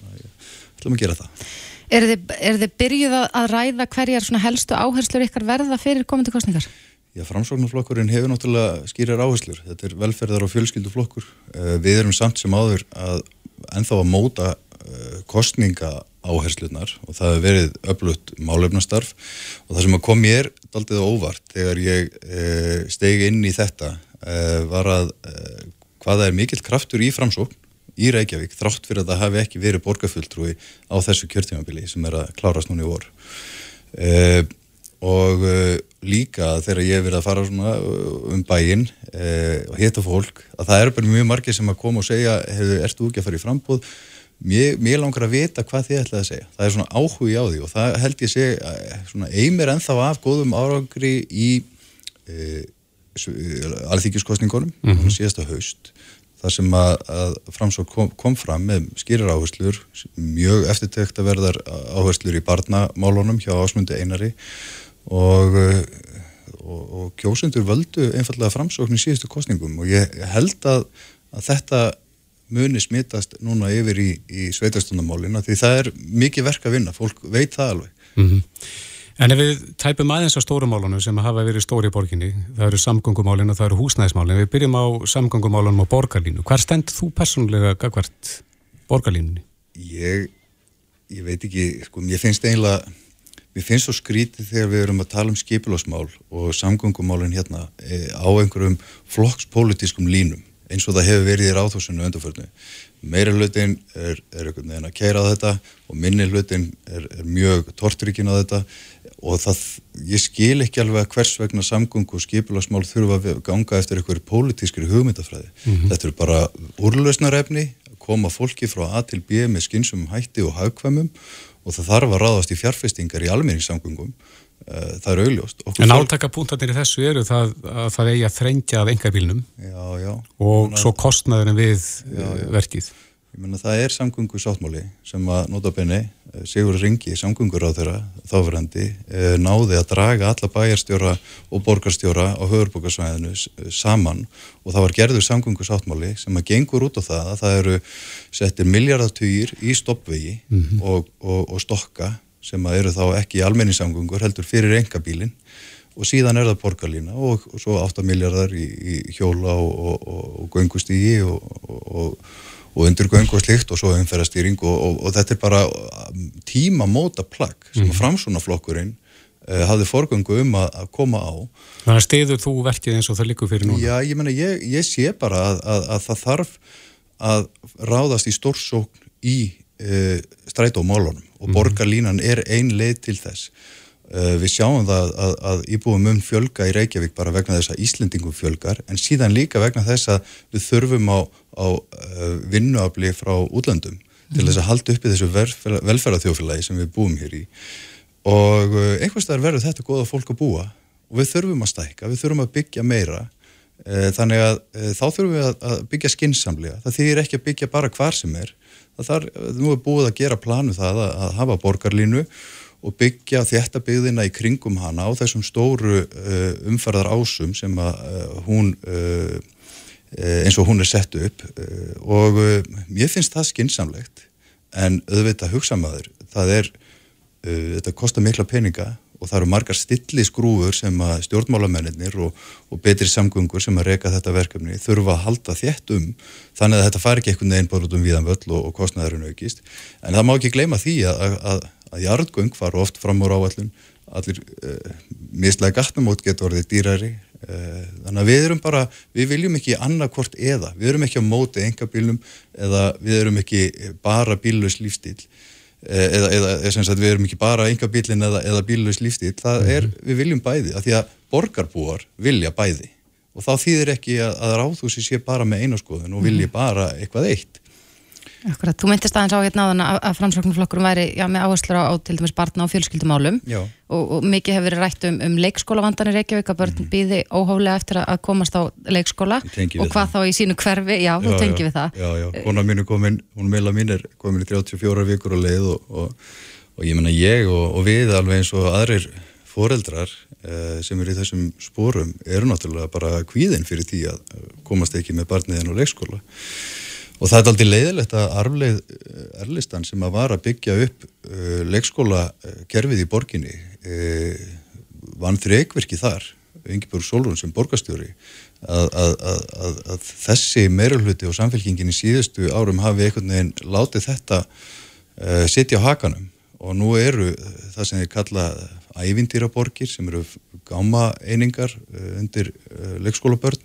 [0.79, 1.45] ætlum að gera það
[1.93, 6.07] Er þið, er þið byrjuð að- að ræða hverjar svona helstu áherslur ykkar verða fyrir
[6.09, 6.65] komandi kostningar?
[7.13, 11.25] Já, framsóknarflokkurinn hefur náttúrulega skýrar áherslur, þetta er velferðar og fjölskylduflokkur.
[11.53, 13.19] Eh, við erum samt sem áður að
[13.77, 15.91] ennþá að móta eh, kostninga
[16.25, 19.11] áherslunar og það hefur verið öflutt málefnastarf.
[19.67, 23.51] Og það sem að kom mér daldið á óvart þegar ég uh, stegi inn í
[23.53, 23.91] þetta
[24.71, 25.09] var að
[25.99, 27.57] hvaða er mikill kraftur í framsókn
[27.99, 30.53] í Reykjavík þrátt fyrir að það hafi ekki verið borgarfulltrúi
[30.87, 33.09] á þessu kjörtímabili sem er að klárast núna í vor.
[33.93, 34.47] Uh,
[35.03, 39.77] og uh, líka þegar ég hef verið að fara svona uh, um bæinn uh, og
[39.81, 42.39] hitta fólk að það eru bara mjög margir sem að koma og segja
[42.85, 43.89] ertu ekki að fara í frambúð
[44.43, 46.47] mér, mér langar að vita hvað þið ætlaði að segja.
[46.55, 48.63] Það er svona áhugi á því og það held ég seg
[49.11, 51.51] svona eimir ennþá af góðum árangri í
[52.31, 52.63] uh,
[53.93, 55.13] alþykjuskostningunum mm -hmm.
[55.13, 55.93] síðasta haust.
[56.43, 59.77] Þar sem að, að framsók kom, kom fram með skýrar áherslur
[60.15, 61.59] mjög eftirtekt að verðar
[61.95, 64.33] áherslur í barnamálunum hjá ásmundi einari
[65.11, 65.81] og, uh,
[66.63, 70.87] og, og kjósendur völdu einfallega framsókn í síðustu kostningum og ég held að,
[71.35, 71.83] að þetta
[72.53, 75.91] muni smitast núna yfir í, í sveitarstundamálina því það er
[76.23, 77.93] mikið verk að vinna, fólk veit það alveg.
[78.15, 78.41] Mm -hmm.
[79.21, 82.79] En ef við tæpum aðeins á stórumálunum sem hafa verið stóri í borginni, það eru
[82.81, 86.41] samgöngumálin og það eru húsnæðismálin, við byrjum á samgöngumálunum og borgarlínu.
[86.41, 88.31] Hvar stend þú personlega gagvart
[88.89, 89.43] borgarlínunni?
[89.77, 90.31] Ég,
[91.13, 92.81] ég veit ekki, sko, ég finnst eiginlega
[93.53, 98.09] Mér finnst svo skrítið þegar við erum að tala um skipilásmál og samgöngumálinn hérna e,
[98.09, 98.79] á einhverjum
[99.13, 100.41] flokkspolítiskum línum
[100.73, 102.47] eins og það hefur verið í ráðhúsinu önduförnu.
[103.03, 105.51] Meira hlutin er, er einhvern veginn að keira á þetta
[105.91, 108.63] og minni hlutin er, er mjög torturíkin á þetta
[109.23, 109.61] og það,
[110.07, 114.25] ég skil ekki alveg að hvers vegna samgöngu og skipilásmál þurfa að ganga eftir einhverju
[114.27, 115.49] pólitískri hugmyndafræði.
[115.51, 115.89] Mm -hmm.
[115.91, 116.39] Þetta eru bara
[116.79, 117.65] úrlausnarefni,
[117.99, 121.11] koma fólki frá A til B með skynsum hætti og hagkvæmum
[121.63, 124.11] og það þarf að ráðast í fjárfestingar í almenningssamgöngum.
[124.63, 125.63] Eh, það er augljóst.
[125.67, 129.41] Okkur En áltakapunktarnir í þessu eru það að það eigi að þrengja af engabílnum
[130.39, 132.45] og svo kostnaðurinn við já, já.
[132.53, 132.91] verkið
[133.33, 137.73] Ég menna það er samgöngu sáttmáli sem að nota benni eh, Sigur Ringi, samgöngur á
[137.73, 137.95] þeirra
[138.29, 141.13] þáfrandi, eh, náði að draga alla bæjarstjóra
[141.49, 143.33] og borgarstjóra á höfurbókarsvæðinu
[143.73, 144.27] saman
[144.61, 147.75] og það var gerður samgöngu sáttmáli sem að gengur út á það að það eru
[148.43, 150.85] settir miljardatugir í stoppvegi mm -hmm.
[150.93, 155.33] og, og, og stokka sem að eru þá ekki í almenningssamgöngur heldur fyrir engabílinn
[155.97, 161.21] og síðan er það borgarlína og, og svo 8 miljardar í, í hjóla og göngustígi
[161.25, 162.21] og
[162.73, 167.25] og undirgöng og slikt og svo umferðastýring og, og, og þetta er bara um, tímamóta
[167.25, 167.95] plagg sem mm.
[167.99, 171.33] framsunaflokkurinn uh, hafði forgöngu um að, að koma á.
[171.83, 173.83] Þannig að stiður þú verkið eins og það likur fyrir núna?
[173.83, 176.55] Já, ég menna, ég, ég sé bara að, að, að það þarf
[177.23, 177.45] að
[177.93, 180.17] ráðast í stórsókn í uh,
[180.49, 181.55] strætómálunum og mm.
[181.55, 183.51] borgarlínan er ein leið til þess.
[184.11, 187.79] Uh, við sjáum það að, að íbúum um fjölga í Reykjavík bara vegna þess að
[187.85, 191.19] Íslendingum fjölgar en síðan líka vegna þess að við þurfum á,
[191.55, 194.33] á uh, vinnuafli frá útlandum mm.
[194.35, 197.41] til þess að halda uppi þessu velferðarþjófélagi sem við búum hér í.
[198.27, 202.11] Og uh, einhvers þar verður þetta goða fólk að búa og við þurfum að stækka,
[202.11, 203.23] við þurfum að byggja meira.
[203.83, 204.59] Þannig að
[204.95, 208.53] þá þurfum við að byggja skinsamlega, það þýðir ekki að byggja bara hvar sem er.
[208.97, 212.23] Það þarf, nú er búið að gera planu það að, að hafa borgarlínu
[212.83, 218.01] og byggja þetta byggðina í kringum hana á þessum stóru uh, umferðar ásum sem að
[218.09, 219.37] uh, hún uh,
[220.13, 221.41] eins og hún er sett upp.
[222.05, 222.35] Og
[222.93, 224.27] ég finnst það skinsamlegt
[224.77, 226.69] en auðvitað hugsamæður það er,
[227.41, 228.91] þetta kostar mikla peninga
[229.23, 232.33] og það eru margar stilli skrúfur sem að stjórnmálamennir og,
[232.69, 236.09] og betri samgöngur sem að reyka þetta verkefni þurfa að halda þétt um
[236.59, 239.29] þannig að þetta fari ekki einhvern veginn bara út um viðan völl og, og kostnæðurinn
[239.29, 239.63] aukist.
[240.03, 243.71] En það má ekki gleyma því að, að að jarðgöng fara oft fram úr áallun
[244.13, 244.91] allir uh,
[245.31, 248.83] mislega gatnamót getur orðið dýrari uh, þannig að við erum bara,
[249.15, 252.19] við viljum ekki annarkvort eða, við erum ekki á móti enga bílum
[252.53, 253.63] eða við erum ekki
[254.05, 258.43] bara bílus lífstíl uh, eða, eða sem sagt við erum ekki bara enga bílin eða,
[258.51, 260.09] eða bílus lífstíl það er, mhm.
[260.09, 262.91] við viljum bæði, af því að borgarbúar vilja bæði.
[263.33, 266.53] Og þá þýðir ekki að, að ráðhúsi sé bara með einaskoðun og vilji mhm.
[266.53, 267.62] bara eitthvað eitt
[268.43, 271.83] Akkurat, þú myndist aðeins á hérna áðan að, að framsóknarflokkurum væri já, með áherslu á,
[271.87, 273.37] á til dæmis barna og fjölskyldumálum.
[273.93, 276.89] Og, og mikið hefur verið rætt um, um leikskólavandanir Reykjavík að börn mm.
[276.91, 280.11] býði óhálega eftir að komast á leikskóla og hvað það.
[280.15, 282.01] þá í sínu hverfi, já, já þú tengið við það.
[282.01, 285.45] Já, já, kona mín er komin, hún meila mín er komin í 34 vikur og
[285.45, 286.33] leið og, og,
[286.79, 289.07] og ég menna ég og við alveg eins og aðrir
[289.53, 294.97] foreldrar eh, sem eru í þessum spórum eru náttúrulega bara kvíðin fyrir því að komast
[294.97, 296.23] ekki með barniðin á leikskóla
[297.23, 301.05] Og það er aldrei leiðilegt að arfleið eh, erlistan sem að var að byggja upp
[301.07, 304.41] uh, leikskólakerfið í borginni uh,
[305.21, 306.25] vann þreikverki þar,
[306.67, 308.09] Ingeborg Solrún sem borgastjóri,
[308.63, 314.07] að, að, að, að þessi meirulhuti og samfélkingin í síðustu árum hafi einhvern veginn látið
[314.09, 316.27] þetta uh, sitja á hakanum.
[316.63, 317.31] Og nú eru
[317.73, 318.49] það sem þið kalla
[318.99, 320.21] ævindýraborgir sem eru
[320.67, 321.71] gáma einingar
[322.19, 322.53] undir
[323.03, 323.59] leikskólabörn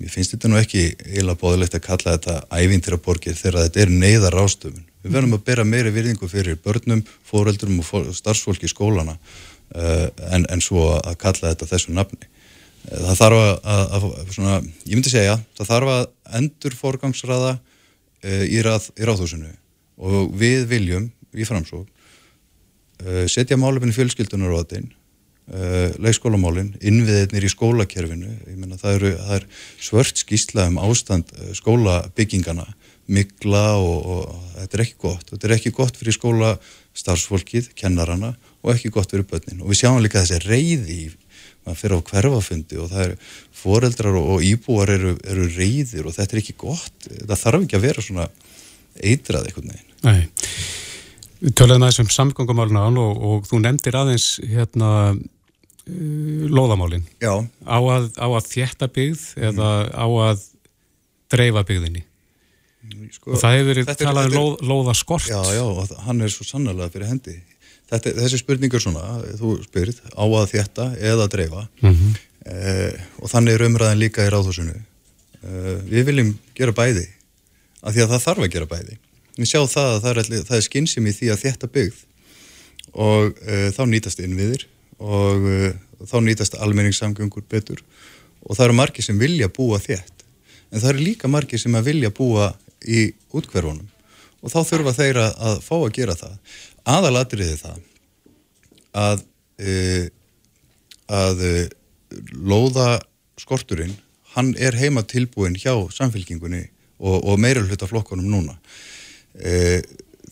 [0.00, 4.36] Mér finnst þetta nú ekki eila bóðilegt að kalla þetta ævintraborgir þegar þetta er neyðar
[4.42, 4.86] ástöfun.
[5.04, 10.46] Við verðum að bera meiri virðingu fyrir börnum, fóreldurum og starfsfólki í skólana uh, en,
[10.50, 12.26] en svo að kalla þetta þessu nafni.
[12.88, 16.04] Uh, það þarf að, að, svona, ég myndi segja, það þarf að
[16.40, 19.54] endur forgangsraða uh, í, rað, í ráðhúsinu
[19.94, 21.90] og við viljum í framsók
[23.28, 25.03] setja málefni fjölskyldunar á þetta Uh,
[26.00, 29.46] leikskólamálinn, innviðirnir í skólakerfinu, ég menna það eru það er
[29.88, 32.64] svört skýsla um ástand uh, skólabyggingana,
[33.12, 35.26] mikla og, og þetta er ekki gott.
[35.28, 36.54] Þetta er ekki gott fyrir skóla
[36.96, 38.32] starfsfólkið kennarana
[38.64, 39.60] og ekki gott fyrir börnin.
[39.60, 41.12] Og við sjáum líka þessi reyði
[41.64, 43.14] maður fyrir á hverfafundi og það er
[43.60, 46.96] foreldrar og, og íbúar eru, eru reyðir og þetta er ekki gott.
[47.12, 48.28] Það þarf ekki að vera svona
[49.02, 50.28] eitrað eitthvað neginn Nei,
[51.44, 57.34] við töluðum aðeins um samgöngumáluna og, og þú nefndir aðeins hérna uh, lóðamálin Já,
[57.68, 60.44] á að, á að þjætta byggð eða á að
[61.34, 62.04] dreifa byggðinni
[63.14, 65.64] sko, og það hefur verið er- talað um þetta lóð, lóðaskort Já, já,
[66.06, 67.36] hann er svo sannlega fyrir hendi.
[67.88, 69.02] Þetta, þessi spurningur svona,
[69.38, 72.14] þú spyrð, á að þétta eða dreifa Mhm.
[72.48, 74.74] eh, og þannig er umræðin líka í ráðhúsinu.
[75.44, 77.04] Eh, við viljum gera bæði,
[77.84, 78.96] af því að það þarf að gera bæði.
[79.34, 82.02] Við sjá það að það er, er skynsum í því að þétta byggð.
[83.04, 84.66] Og eh, þá nýtast innviðir
[85.02, 85.72] og eh,
[86.06, 87.80] þá nýtast almenningssamgöngur betur.
[88.46, 90.26] Og það eru margir sem vilja búa þétt.
[90.70, 92.52] En það eru líka margir sem vilja búa
[92.84, 93.90] í útkverfunum
[94.44, 96.32] og þá þurfa þeir að, að fá að gera það.
[96.94, 97.78] Aðalatriði það
[98.94, 99.22] að
[99.56, 99.76] e,
[101.08, 101.40] að
[102.44, 102.88] lóða
[103.40, 103.94] skorturinn
[104.34, 106.66] hann er heima tilbúin hjá samfélkingunni
[107.00, 108.58] og, og meira hluta flokkunum núna
[109.38, 109.82] e,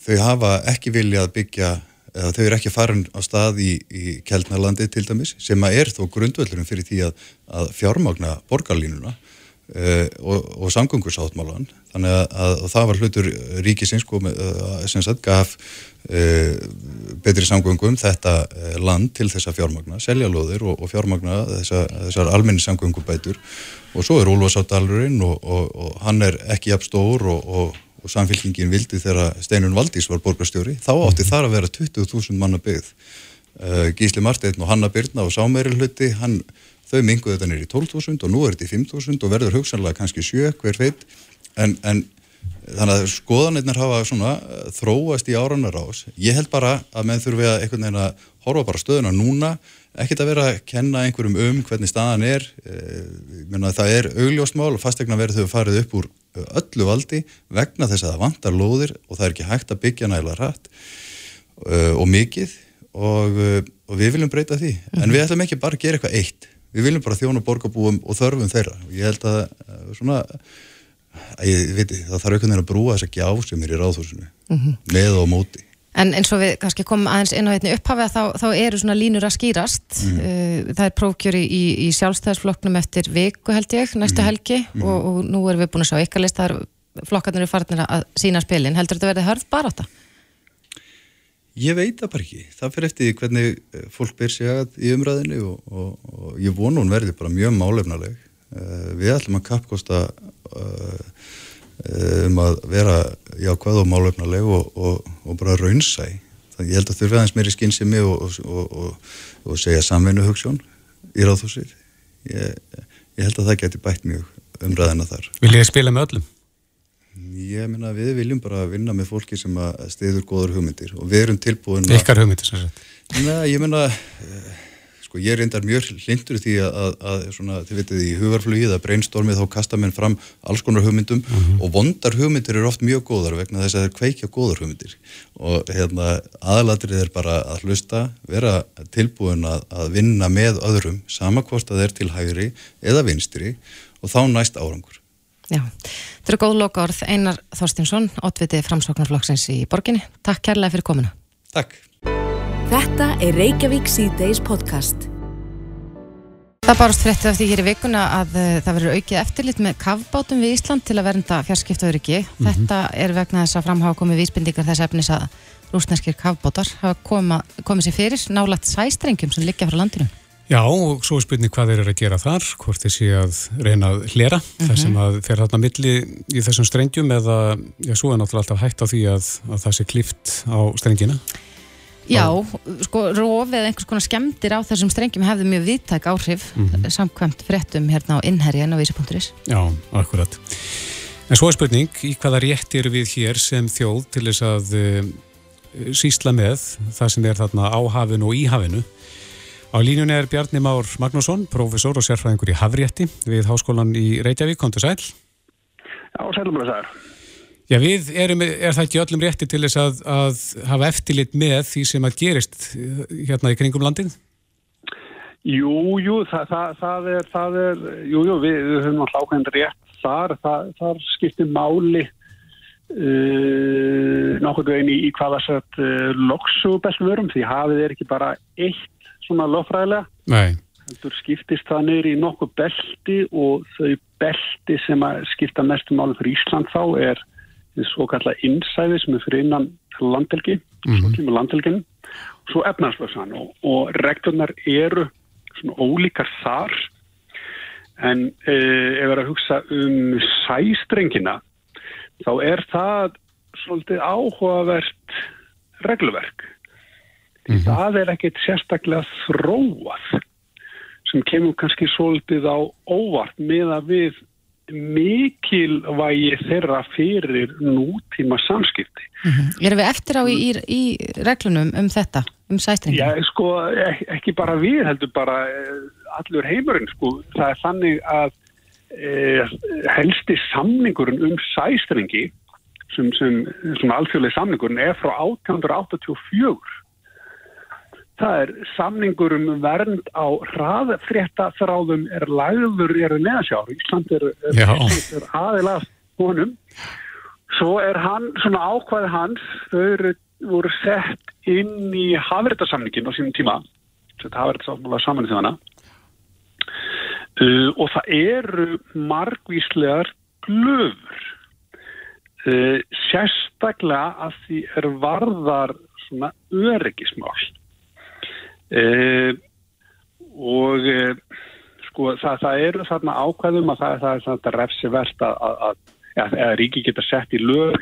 [0.03, 1.73] þau hafa ekki viljað byggja
[2.13, 5.93] eða þau eru ekki farin á stað í, í Kjeldnarlandi til dæmis sem að er
[5.93, 12.53] þó grundvöldurum fyrir því að, að fjármagna borgarlínuna uh, og, og samgöngusáttmálan þannig að, að,
[12.53, 13.29] að það var hlutur
[13.65, 15.55] ríkisins uh, sem sagt gaf
[16.09, 16.53] uh,
[17.25, 22.33] betri samgöngum þetta uh, land til þessa fjármagna selja lóðir og, og fjármagna þessa, þessar
[22.33, 23.39] almenni samgöngubætur.
[23.93, 28.99] Og svo er Úlfarsáttdalurinn og, og, hann er ekki jafn stór og, og samfélkingin vildi
[28.99, 32.89] þegar Steinun Valdís var borgarstjóri, þá átti þar að vera 20.000 manna byggð.
[33.53, 36.39] Uh, Gísli Marteinn og Hanna Byrna og Sámeiri hluti, hann,
[36.89, 40.25] þau minguðu þetta nýri 12.000 og nú er þetta í 5.000 og verður hugsanlega kannski
[40.25, 41.05] 7 hver feitt,
[41.55, 42.01] en, en
[42.63, 46.03] þannig að skoðanirnar hafa svona uh, þróast í áranar ás.
[46.19, 49.53] Ég held bara að menn þurfi að einhvern veginn að horfa bara stöðuna núna,
[49.93, 54.81] ekkert að vera að kenna einhverjum um hvernig staðan er, uh, það er augljósmál og
[54.83, 57.21] fastegna verður þau farið upp úr öllu valdi
[57.53, 60.69] vegna þess að það vantar lóðir og það er ekki hægt að byggja nægilega rætt
[61.67, 62.55] uh, og mikið
[62.93, 64.73] og, uh, og við viljum breyta því.
[64.73, 65.03] Mm -hmm.
[65.03, 66.49] en við ætlum ekki bara að gera eitthvað eitt.
[66.73, 68.77] Við viljum bara þjóna borgarbúum og þörfum þeirra.
[68.87, 70.23] Og ég held að uh, svona
[71.37, 74.27] að ég veit það þarf einhvern veginn að brúa þessa gjá sem er í ráðhúsinu.
[74.49, 74.77] Mm -hmm.
[74.93, 75.61] með og móti
[75.95, 78.95] En eins og við kannski komum aðeins inn á einni upphafið þá, þá eru svona
[78.97, 80.71] línur að skýrast Mm.
[80.73, 84.25] það er prófkjöri í, í sjálfstæðisflokknum eftir viku held ég, næstu Mm.
[84.31, 87.51] helgi og, og nú erum við búin að sjá ykkar list það er flokkarnir eru
[87.51, 89.85] farnir að sína spilin heldur þetta verði hörð bara þetta?
[91.53, 92.43] Ég veit það bara ekki.
[92.57, 96.55] Það fyrir eftir hvernig eh, fólk ber sig að í umræðinu og, og, og ég
[96.57, 98.15] vonu hún verði bara mjög málefnaleg.
[98.53, 99.99] Uh, við ætlum að kappkosta
[100.53, 101.05] uh,
[102.27, 102.97] um að vera
[103.41, 106.07] jákvæð og málefnaleg og, og, og bara raunsæ.
[106.53, 108.37] Þannig ég held að þurfa aðeins meiri skinnsemi og,
[109.43, 110.61] og segja samveinu hugssjón
[111.17, 111.73] í ráðhúsið.
[112.29, 112.53] Ég,
[113.17, 114.29] ég held að það geti bætt mjög
[114.63, 115.27] umræðina þar.
[115.43, 116.29] Viljið spila með öllum?
[117.37, 121.27] Ég minna við viljum bara vinna með fólki sem að stiður góður hugmyndir og við
[121.27, 122.79] erum tilbúin Ykkar hugmyndir sem sagt.
[123.21, 123.83] Nei, ég minna
[125.13, 128.79] sko ég reyndar mjög hlindur því að, að, að svona, þið veitir í hugarflugið að
[128.81, 130.15] brainstormið þá kasta menn fram
[130.49, 131.21] alls konar hugmyndum
[131.59, 134.97] og vondar hugmyndir eru oft mjög góðar vegna þess að þeir kveikja góðar hugmyndir
[135.37, 138.55] og hérna aðalatrið er bara að hlusta, vera
[138.89, 142.49] tilbúin að, að vinna með öðrum samakvort að þeir til hægri
[142.81, 143.53] eða vinstri
[144.01, 144.97] og þá næst árangur
[145.51, 145.61] Já,
[146.23, 150.01] þetta eru góð loka orð Einar Þorstinsson, oddviti framsóknarflokksins í borginni.
[150.25, 151.11] Takk kærlega fyrir komuna.
[151.53, 151.75] Takk.
[152.71, 155.09] Þetta er Reykjavík C-Days podcast.
[156.63, 160.43] Það barast fréttið eftir hér í vikuna að uh, það verður aukið eftirlit með kafbátum
[160.43, 162.23] við Ísland til að vernda fjarskiptauriki.
[162.39, 165.27] Þetta er vegna þess að framhafa komið vísbendingar þess efnis að
[165.73, 170.07] rúsneskir kafbátar hafa koma, komið sér fyrir nálagt sæstrengjum sem liggja frá landinu.
[170.51, 173.37] Já, og svo er spurning hvað þeir eru að gera þar, hvort þeir sé að
[173.63, 177.37] reyna að hlera, það sem að fer þarna milli í þessum strengjum eða,
[177.79, 181.15] já, svo er náttúrulega alltaf hægt á því að, að það sé klift á strengina.
[182.11, 182.27] Já,
[182.83, 186.49] sko, rof eða einhvers konar skemmtir á þessum strengjum hefði mjög viðtæk áhrif
[186.91, 189.31] samkvæmt fréttum hérna á innherja en á vísi.is.
[189.47, 189.61] Já,
[189.95, 190.39] akkurat.
[191.31, 194.73] En svo er spurning, í hvaða rétt eru við hér sem þjóð til þess að
[194.75, 196.59] uh, sísla með
[196.91, 198.83] það sem er þarna á hafinu og í hafinu.
[199.73, 204.59] Á línunni er Bjarni Már Magnússon, profesor og sérfræðingur í Hafrétti við Háskólan í Reykjavík,
[204.61, 204.99] komdu sæl.
[206.13, 206.91] Já, sælum að það er.
[207.73, 211.63] Já, við erum, er það ekki öllum rétti til þess að, að hafa eftirlit með
[211.71, 212.99] því sem að gerist eh,
[213.31, 214.11] hérna í kringum landið?
[215.49, 219.49] Jú, jú, það, það, það er, það er, jú, jú, við, við höfum alltaf ákveðin
[219.57, 222.09] rétt þar, það, þar skiptir máli uh,
[224.45, 228.29] nokkuð veginn í, í hvaða sett uh, loksu best vörum, því hafið er ekki bara
[228.61, 230.55] eitt svona lögfræðilega, Nei.
[230.91, 236.17] heldur skiptist það niður í nokkuð belti og þau belti sem að skipta mestum málum
[236.21, 237.17] fyrir Ísland þá er
[237.73, 239.71] því svo kallar innsæði sem er fyrir innan
[240.01, 241.83] landelgi, svo kemur landelgin
[242.51, 245.07] svo efnarslösan og, og reglurnar eru
[245.59, 246.73] svona ólíkar þar.
[248.03, 251.37] En e, ef við erum að hugsa um sæstrengina
[252.25, 253.19] þá er það
[253.63, 255.17] svolítið áhugavert
[255.85, 256.45] regluverk.
[257.43, 260.13] Því það er ekkert sérstaklega þróað
[261.11, 262.57] sem kemur kannski svolítið á
[262.89, 264.21] óvart með að við
[264.71, 269.09] mikilvægi þeirra fyrir nútíma samskipti.
[269.63, 273.01] Erum við eftir á í, í, í reglunum um þetta, um sæstringin?
[273.01, 275.81] Já, sko, ek, ekki bara við heldur bara eh,
[276.19, 277.17] allur heimurinn, sko.
[277.35, 278.31] Það er þannig að
[278.95, 279.57] eh,
[279.97, 282.29] helsti samningurinn um sæstringi
[282.95, 283.43] sem, sem,
[283.81, 286.82] sem alþjóðlega samningurinn er frá 1884
[288.21, 293.71] Það er samningur um vernd á hraðfrétta þráðum er lagður eru neðasjár.
[293.73, 294.73] Ísland er, er,
[295.17, 295.89] er aðilast
[296.21, 296.53] honum.
[297.57, 300.13] Svo er hann, svona ákvæði hans, þau
[300.49, 303.57] voru sett inn í hafréttasamningin á sínum tíma.
[304.21, 305.53] Þetta hafréttasamninga saman í þjóðana.
[307.41, 308.67] Uh, og það eru
[309.09, 310.11] margvíslegar
[310.45, 311.25] glöfur.
[312.43, 317.33] Uh, sérstaklega að því er varðar svona öryggismál.
[318.73, 319.33] Uh,
[320.33, 321.41] og uh,
[321.93, 326.55] sko það, það eru þarna ákvæðum að það, það er svona refsivert að, að, að
[326.61, 327.77] ríki geta sett í lög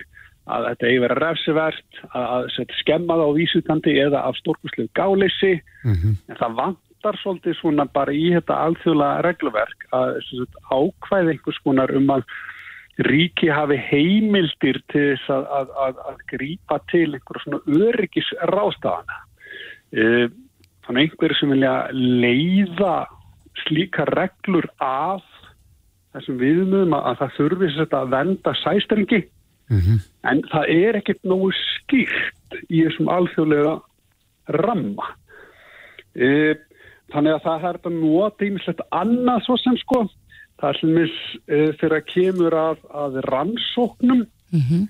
[0.51, 5.53] að þetta eigi vera refsivert að, að setja skemmað á vísutandi eða af stórkuslegu gáleysi
[5.61, 6.15] mm -hmm.
[6.27, 11.95] en það vantar svolítið svona bara í þetta alþjóðlega regluverk að sagt, ákvæði einhvers konar
[11.95, 12.25] um að
[13.07, 19.21] ríki hafi heimildir til þess að grípa til einhverja svona öryggis rástafana
[19.95, 20.27] uh,
[20.85, 22.95] Þannig einhverju sem vilja leiða
[23.65, 25.23] slíka reglur af
[26.15, 29.99] þessum viðmöðum að það þurfi að venda sæstrengi mm -hmm.
[30.31, 33.77] en það er ekkert nógu skýrt í þessum alþjóðlega
[34.57, 35.13] ramma.
[36.15, 36.55] E,
[37.13, 40.07] þannig að það er þetta nota ímislegt annað svo sem sko.
[40.59, 41.15] Það er slumis
[41.47, 44.87] e, fyrir að kemur að, að rannsóknum Mm -hmm.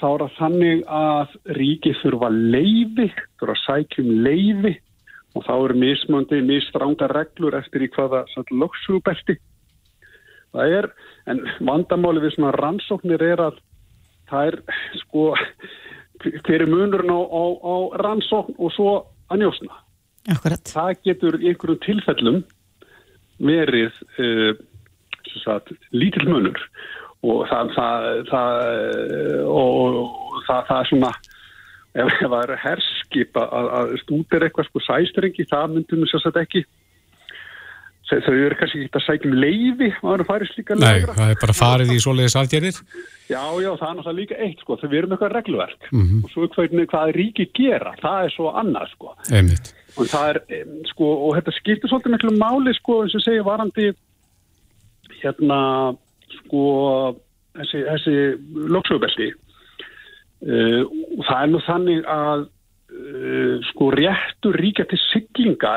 [0.00, 1.28] þá er það þannig að
[1.58, 3.08] ríki þurfa leiði,
[3.40, 4.74] þurfa sækjum leiði
[5.38, 9.38] og þá eru mismöndi, misstránga reglur eftir í hvaða lögsugubelti
[10.54, 10.88] það er,
[11.28, 13.58] en vandamáli við svona rannsóknir er að
[14.30, 14.58] það er
[15.02, 15.24] sko
[16.18, 18.94] hver er munurinn á, á, á rannsókn og svo
[19.30, 19.82] að njósna.
[20.28, 20.60] Akkurat.
[20.68, 22.40] það getur í einhverjum tilfellum
[23.40, 24.50] verið uh,
[25.44, 26.58] sagt, lítill munur.
[27.26, 28.58] Og það, það, það
[29.50, 31.12] og, og það, það er svona
[32.02, 36.66] ef það er herskip að, að stútir eitthvað sko sæstrengi, það myndum við sérstaklega ekki
[38.08, 41.14] þau eru kannski ekki að sækja um leiði að það farið slíka Nei, legra.
[41.18, 42.78] það er bara farið í svoleiðis aðgerðir
[43.28, 46.22] Já, já, það er náttúrulega líka eitt sko, þau verum eitthvað regluverk mm -hmm.
[46.24, 49.72] og svo hvernig hvað ríki gera, það er svo annað sko Einmitt.
[49.96, 50.40] og það er,
[50.88, 53.92] sko, og þetta skiptir svolítið miklu máli sko, eins og segja varandi
[55.20, 55.60] hérna
[56.38, 56.62] sko
[57.58, 58.16] þessi, þessi
[58.72, 59.32] loksugubelti
[60.38, 60.86] Uh,
[61.18, 65.72] og það er nú þannig að uh, sko réttur ríkja til siglinga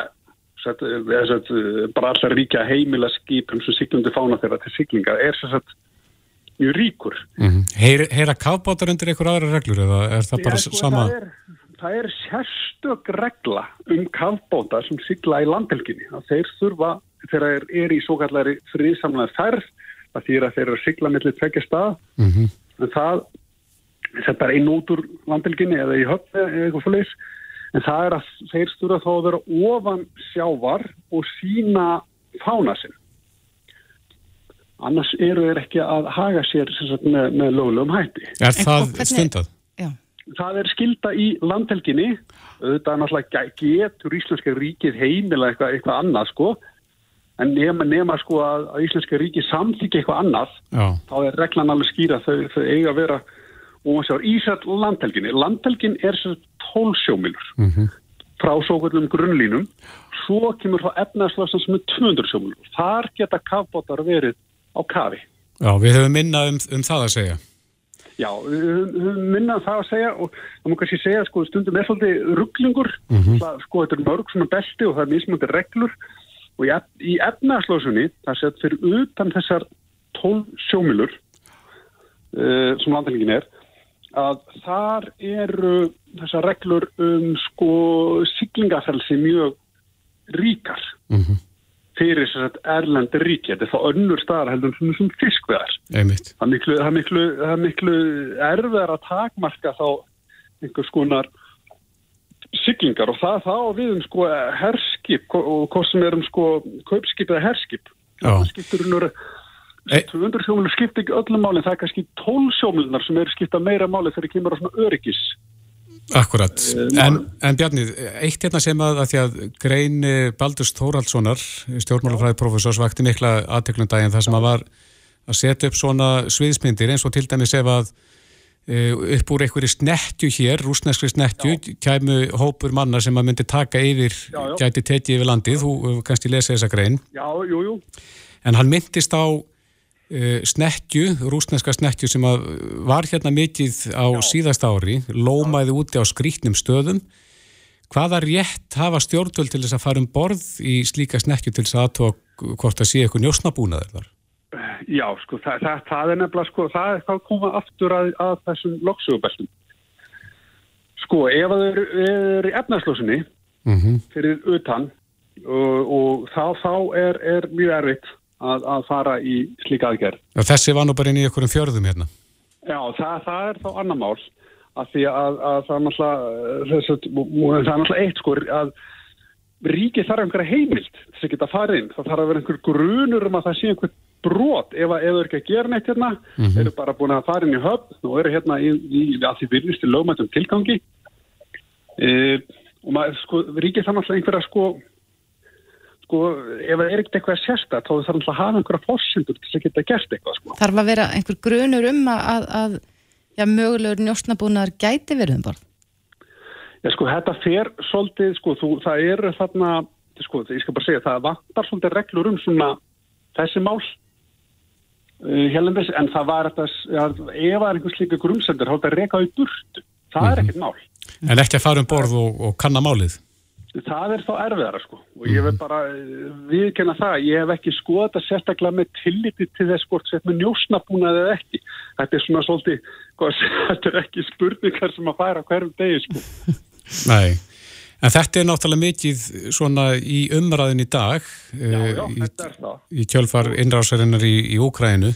[0.61, 0.83] satt,
[1.29, 1.49] satt,
[1.95, 5.73] bara allar ríkja heimila skipum sem siglundi fána þeirra til siglinga er satt,
[6.61, 7.63] mjög ríkur mm -hmm.
[7.81, 11.03] Heyr, Heyra kápbátar undir einhver aðra reglur eða er það bara Já, sko, sama?
[11.07, 11.27] Það er,
[11.81, 17.01] það er sérstök regla um kápbátar sem sigla í landhelginni þeir þurfa,
[17.31, 17.43] þeir
[17.73, 19.65] eru í svo kallari friðsamlega ferð
[20.13, 22.47] að því að þeir eru að sigla millir tvekja stað Mm -hmm.
[22.79, 23.25] en það
[24.25, 27.13] þetta er einn út úr landhelginni eða í höfni eða eitthvað fylgis
[27.77, 29.41] en það er að þeir stúra þá að vera
[29.71, 30.01] ofan
[30.33, 30.83] sjávar
[31.15, 31.85] og sína
[32.43, 32.95] fána sinn.
[34.81, 38.23] Annars eru þeir ekki að haga sér sem sagt, með, með lögulegum hætti.
[38.41, 39.49] Er En það hvernig- stundað?
[39.77, 39.89] Já.
[40.39, 42.09] það er skilda í landhelginni.
[42.61, 46.49] Auðvitað er náttúrulega getur íslenska ríkið heimila eitthvað, eitthvað annað sko.
[47.41, 51.71] En nema, nema sko að, að íslenska ríkið samþykja eitthvað annað Já, þá er reglan
[51.73, 53.21] alveg skýra þau, þau eiga að vera
[53.85, 56.35] og maður sér Ísall landhelginni landhelgin er sér
[56.73, 57.89] tólsjómilur Mhm.
[58.41, 59.67] frá svo kvöldum grunnlínum.
[60.25, 64.35] Svo kemur þá efnaðslöfsan sem er 200 sjómilur þar geta kafbótar verið
[64.77, 65.19] á kafi.
[65.61, 67.37] Já við höfum minnað um, um það að segja.
[68.21, 68.61] Já, við
[69.01, 72.89] höfum minnað það að segja og það má kannski segja sko stundum er svolítið rugglingur
[73.09, 73.37] Mhm.
[73.41, 75.91] það, sko þetta er mörg svona belti og það er mismöndi reglur.
[76.59, 79.63] Og í, ef- í efnaðslöfsunni það sett fyrir utan þessar
[80.21, 81.09] 12 sjómilur
[82.37, 83.45] uh, sem landhelgin er
[84.17, 85.75] að þar eru
[86.19, 87.71] þessar reglur um sko
[88.37, 89.55] siglingafelsi mjög
[90.35, 91.39] ríkar Mhm.
[91.97, 93.51] fyrir þess að erlendi ríki.
[93.51, 95.73] Þetta er þá önnur staðar heldur sem, sem fiskveðar.
[96.39, 97.95] Það er miklu, það miklu, það miklu
[98.51, 100.03] erfiðar að takmarka þá
[100.63, 101.27] einhvers konar
[102.65, 104.27] siglingar og það þá við um sko
[104.61, 106.47] herskip og hvað sem er um sko
[106.89, 107.91] kaupskip eða herskip.
[108.21, 108.29] Já.
[108.29, 109.11] Það
[109.89, 110.29] skiptur um Ei.
[110.31, 113.87] 200 sjómulur skiptir ekki öllum málinn, það er kannski 12 sjómulunar sem eru skipta meira
[113.89, 115.21] máli þegar það kemur á svona öryggis.
[116.17, 117.85] Akkurat, Eh, en, en Bjarni,
[118.19, 121.39] eitt hérna sem að, að því að grein eh, Baldurs Þóraldssonar,
[121.85, 124.63] stjórnmálafræði professors, vakti mikla aðteklum daginn þar sem að var
[125.31, 127.93] að setja upp svona sviðsmyndir eins og til dæmis ef að
[128.67, 133.79] eh, upp úr einhverju snettju hér, rúsneskri snettju, kæmu hópur manna sem að myndi taka
[133.79, 134.57] yfir, Já, já.
[134.65, 137.23] gæti tekið yfir landið, þú kannski lesið þessa grein, Já,
[138.43, 139.23] en hann myndist á
[140.11, 142.45] uh, snekkju, rúsneska snekkju sem að
[142.87, 147.01] var hérna mikið á síðasta ári, lómaði úti á skrítnum stöðum.
[147.91, 151.75] Hvaða rétt hafa stjórnvöld til þess að fara um borð í slíka snekkju til þess
[151.75, 154.07] að aðtóa hvort að sé eitthvað njósnabúnaður þar?
[154.91, 158.33] Já, sko, það, það, það er nefnilega, sko, það er að koma aftur að, að
[158.47, 159.51] þessum loksugubeltum.
[161.03, 163.21] Sko, ef það eru er í efnarslósinni
[163.61, 164.89] Mm fyrir utan
[165.45, 168.07] og, og þá, þá er, er mjög erfitt
[168.41, 170.21] að, að fara í slíka aðgerð.
[170.35, 172.07] Já, þessi var nú bara inn í einhverjum fjörðum hérna.
[172.67, 174.15] Já, það, það er þá annar mál
[174.81, 178.71] að því að, að það er náttúrulega það eitt sko að
[179.71, 181.91] ríkið þarf einhverja heimild að geta farið inn.
[181.95, 183.93] Það þarf að vera einhver grunur um að það sé einhver
[184.25, 186.09] brot ef að ef þau eru ekki að gera neitt hérna
[186.61, 189.61] eru bara búin að fara inn í höfn og eru hérna í, í að því
[189.71, 190.77] í lögmættum tilgangi
[191.97, 192.09] e,
[192.85, 194.65] og maður sko ríkið þarf náttúrulega einhverja sko
[196.11, 196.21] sko
[196.59, 199.65] ef það er ekkert eitthvað sérstætt þá þarf náttúrulega að hafa einhverja fórsendur til að
[199.65, 200.55] geta gert eitthvað sko.
[200.59, 202.75] Þarf að vera einhver grunur um að, að, að
[203.39, 205.63] já, mögulegur njósnabúnaðar gæti verið um borð?
[206.81, 209.71] Já, sko, þetta fer svolítið, sko, þú, það eru þarna,
[210.25, 212.69] sko, ég skal bara segja, það vantar svolítið reglur um svona
[213.37, 218.71] þessi mál uh, helendis, en það var þetta, ja, ef það er einhvers líka grunnsendur,
[218.71, 219.85] þá er þetta rekað í burtu.
[220.11, 220.73] Það er ekkert mál.
[221.21, 223.19] En ekki að fara um borð og, og kanna málið.
[223.71, 227.71] Það er þá erfiðara, sko, og ég vil bara uh, viðkenna það, ég hef ekki
[227.77, 231.61] skoðað þetta sérstaklega með tilliti til þess hvort sett með njósnabúnað eða ekki.
[232.01, 232.89] Þetta er svona svolítið,
[233.21, 236.57] hvað, þetta er ekki spurningar sem að færa hverjum degi, sko.
[237.13, 237.29] Nei,
[238.03, 239.23] en þetta er náttúrulega mikið
[239.55, 241.23] svona í umræðin í dag
[241.55, 242.77] Já, eh, já, í, er það.
[242.91, 245.13] í kjölfar innrásarinnar í, í Úkrænu.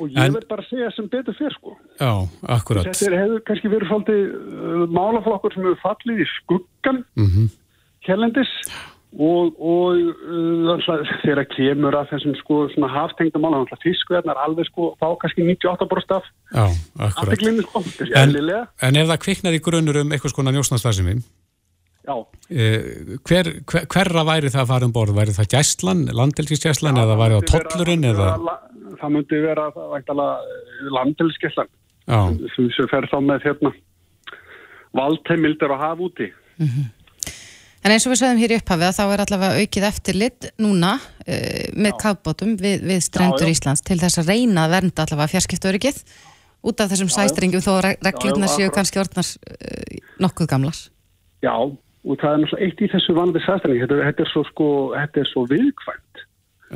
[0.00, 1.76] Og ég En- vil bara segja sem betur fyrr, sko.
[2.00, 2.14] Já,
[2.56, 2.88] akkurat.
[2.88, 7.50] Þetta hefur kannski verið svolítið uh, málaflokkur sem hefur fallið í skuggan Mm
[8.06, 8.52] hérlendis
[9.10, 12.60] og, og uh, þegar kemur að þessum sko
[13.42, 16.64] mála, alltaf fiskverðnar alveg sko, þá kannski 98% af Já,
[17.08, 17.44] akkurat.
[17.66, 17.82] sko,
[18.14, 18.36] En,
[18.86, 21.16] en ef það kviknaði grunur um eitthvað skona njósnastarðsemi,
[22.06, 22.14] Já,
[22.48, 25.18] eh, hver, hver, hverra væri það að fara um borð?
[25.18, 28.06] Væri það gæslan, landhelgisgæslan eða væri það tollurinn
[29.00, 29.66] Það myndi vera
[30.96, 31.68] landhelskeslan
[32.06, 32.20] Já,
[32.54, 33.74] sem fer þá með hérna
[34.96, 36.30] valdheimildir að hafa úti.
[37.80, 41.68] En eins og við sögum hér í upphafið þá er allavega aukið eftirlit núna uh,
[41.80, 43.54] með kafbótum við, við strendur Já, já.
[43.56, 46.02] Íslands til þess að reyna að vernda allavega fjarskiptaurikið
[46.68, 50.76] út af þessum sæstringjum þó reglurnar séu kannski orðnar uh, nokkuð gamlar.
[51.40, 54.68] Já, og það er náttúrulega eitt í þessu vanandi sæstæningi, þetta, þetta er svo sko,
[54.98, 56.22] þetta er svo viðkvæmt.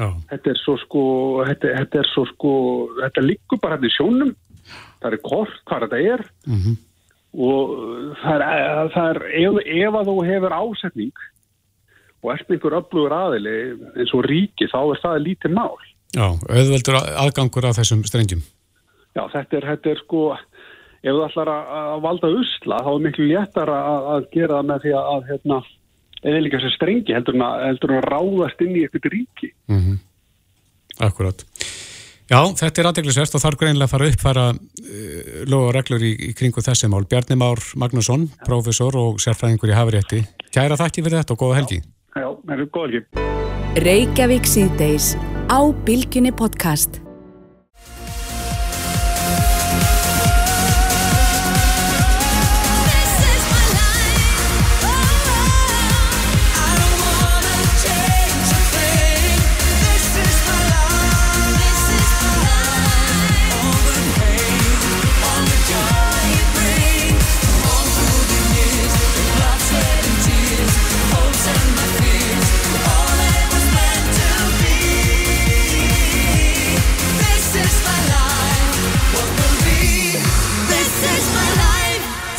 [0.01, 1.03] já, Þetta er svo sko,
[1.51, 2.55] þetta, þetta er svo sko,
[3.03, 4.33] þetta liggur bara hérna í sjónum,
[5.05, 6.79] það er kort hvað þetta er Mhm.
[7.35, 7.71] Og
[8.23, 11.25] það er, það er ef, ef að þú hefur ásetning
[12.25, 13.55] og ert einhver öflugur aðili
[13.99, 15.77] eins og ríki, þá er það lítið mál.
[16.15, 18.45] já, auðveldur aðgangur af þessum strengjum.
[19.15, 20.23] Já, þetta er, þetta er sko,
[21.03, 24.71] ef þú ætlar að, að valda usla, þá er miklu léttar að, að gera það
[24.71, 25.61] með því að, hérna,
[26.25, 29.53] eða líka sér strengi heldur en að, að ráðast inn í eitthvað ríki.
[29.69, 30.01] Mm
[31.03, 31.41] Akkurat.
[32.25, 36.07] Já, þetta er aðdeglisverst og þarf greinilega að fara að uppfæra uh, lög og reglur
[36.09, 37.05] í, í kringu þessi mál.
[37.11, 40.25] Bjarni Már Magnússon, prófessor og sérfræðingur í Hafrétti.
[40.55, 41.83] Kæra þakki fyrir þetta og góða helgi.
[42.17, 43.25] Já, það er góð ekki.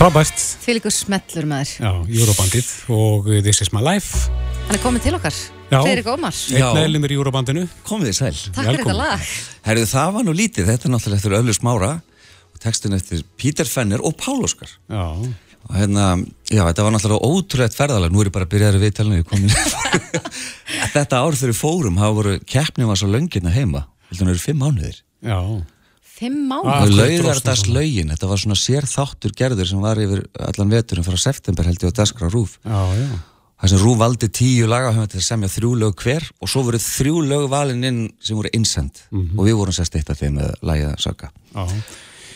[0.05, 0.37] Frábært.
[0.61, 1.69] Fylgur smellur maður.
[1.81, 4.27] Já, Eurobandið og This is my life.
[4.67, 5.33] Hann er komið til okkar.
[5.71, 6.67] Já, Friðrik Ómar, Já.
[6.67, 7.63] einn eðlumir í Júrabandinu.
[7.87, 8.37] Komið þið sæl.
[8.53, 9.23] takk fyrir þetta lag
[9.65, 11.89] Herðu, það var nú lítið, þetta er náttúrulega eftir Öllus Mára
[12.53, 14.69] og textin eftir Pítur Fenner og Pál Óskar.
[14.85, 15.33] Já,
[15.65, 19.23] Og hérna, já, þetta var náttúrulega ótrúlega ferðalega, nú er ég bara að byrja að
[19.25, 19.49] komin.
[20.93, 25.65] þetta ár þegar við fórum, hafa voru, keppnið var svo löngirna heima, heldur það eru
[26.15, 26.49] fimm mánuðir.
[26.49, 26.49] já.
[26.49, 27.79] Fimm mánu af Og hverju laugardags dróstu svona?
[27.79, 31.83] lögin, þetta var svona sér þáttur gerður sem var yfir allan veturinn frá september held
[31.83, 32.57] ég á Daskra Rúf.
[32.65, 33.07] Já, já.
[33.55, 36.49] Það sem Rúf valdi tíu laga og hefði til að semja þrjú lög hver og
[36.51, 40.19] svo voru þrjú lög valin inn sem voru innsend og við vorum sérst eitt af
[40.19, 41.29] þeim með lagið að söka.
[41.55, 41.65] já.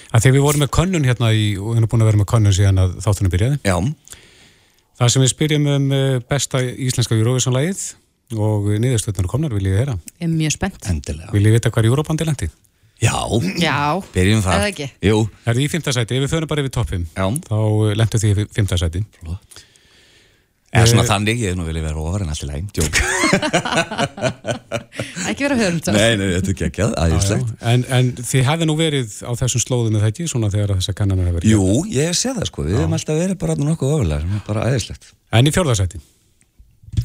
[0.09, 2.79] Þegar við vorum með könnun hérna í, og erum búin að vera með könnun síðan
[2.81, 3.59] að þáttunum byrjaði.
[3.67, 3.75] Já,
[4.99, 7.83] Það sem við spyrjum um eh, besta íslenska Eurovision-lægið
[8.35, 9.93] og niðurstöðnur komnar, vil ég heyra.
[10.19, 11.29] Ég er mjög spennt endilega.
[11.31, 12.49] Vil ég vita hvað Eurobandi lendi?
[12.99, 13.15] Já,
[13.63, 13.77] Já,
[14.13, 14.53] byrjum það.
[14.53, 14.87] Er það ekki?
[15.07, 16.17] Jú, Er þið í fymtasæti?
[16.19, 17.25] Ef við förum bara yfir toppum, Já.
[17.47, 17.57] þá
[18.01, 19.03] lendu þið í fymtasæti.
[20.69, 22.99] eða svona Eh, þannig, ég hef nú vilja vera ofar en allir læg, djók.
[25.29, 27.53] ekki vera höfum svo nei, nei, þetta er ekki ekki aðeinslegt.
[27.71, 31.29] En, en þið hefði nú verið á þessum slóðum með þetta, svona þegar þessar kannanar
[31.31, 31.55] hefur verið.
[31.55, 31.63] Jú,
[31.95, 35.09] ég sé það sko, við hefum alltaf verið bara nokkuð ofalega, sem er bara aðeinslegt.
[35.39, 36.01] En í fjórðasæti,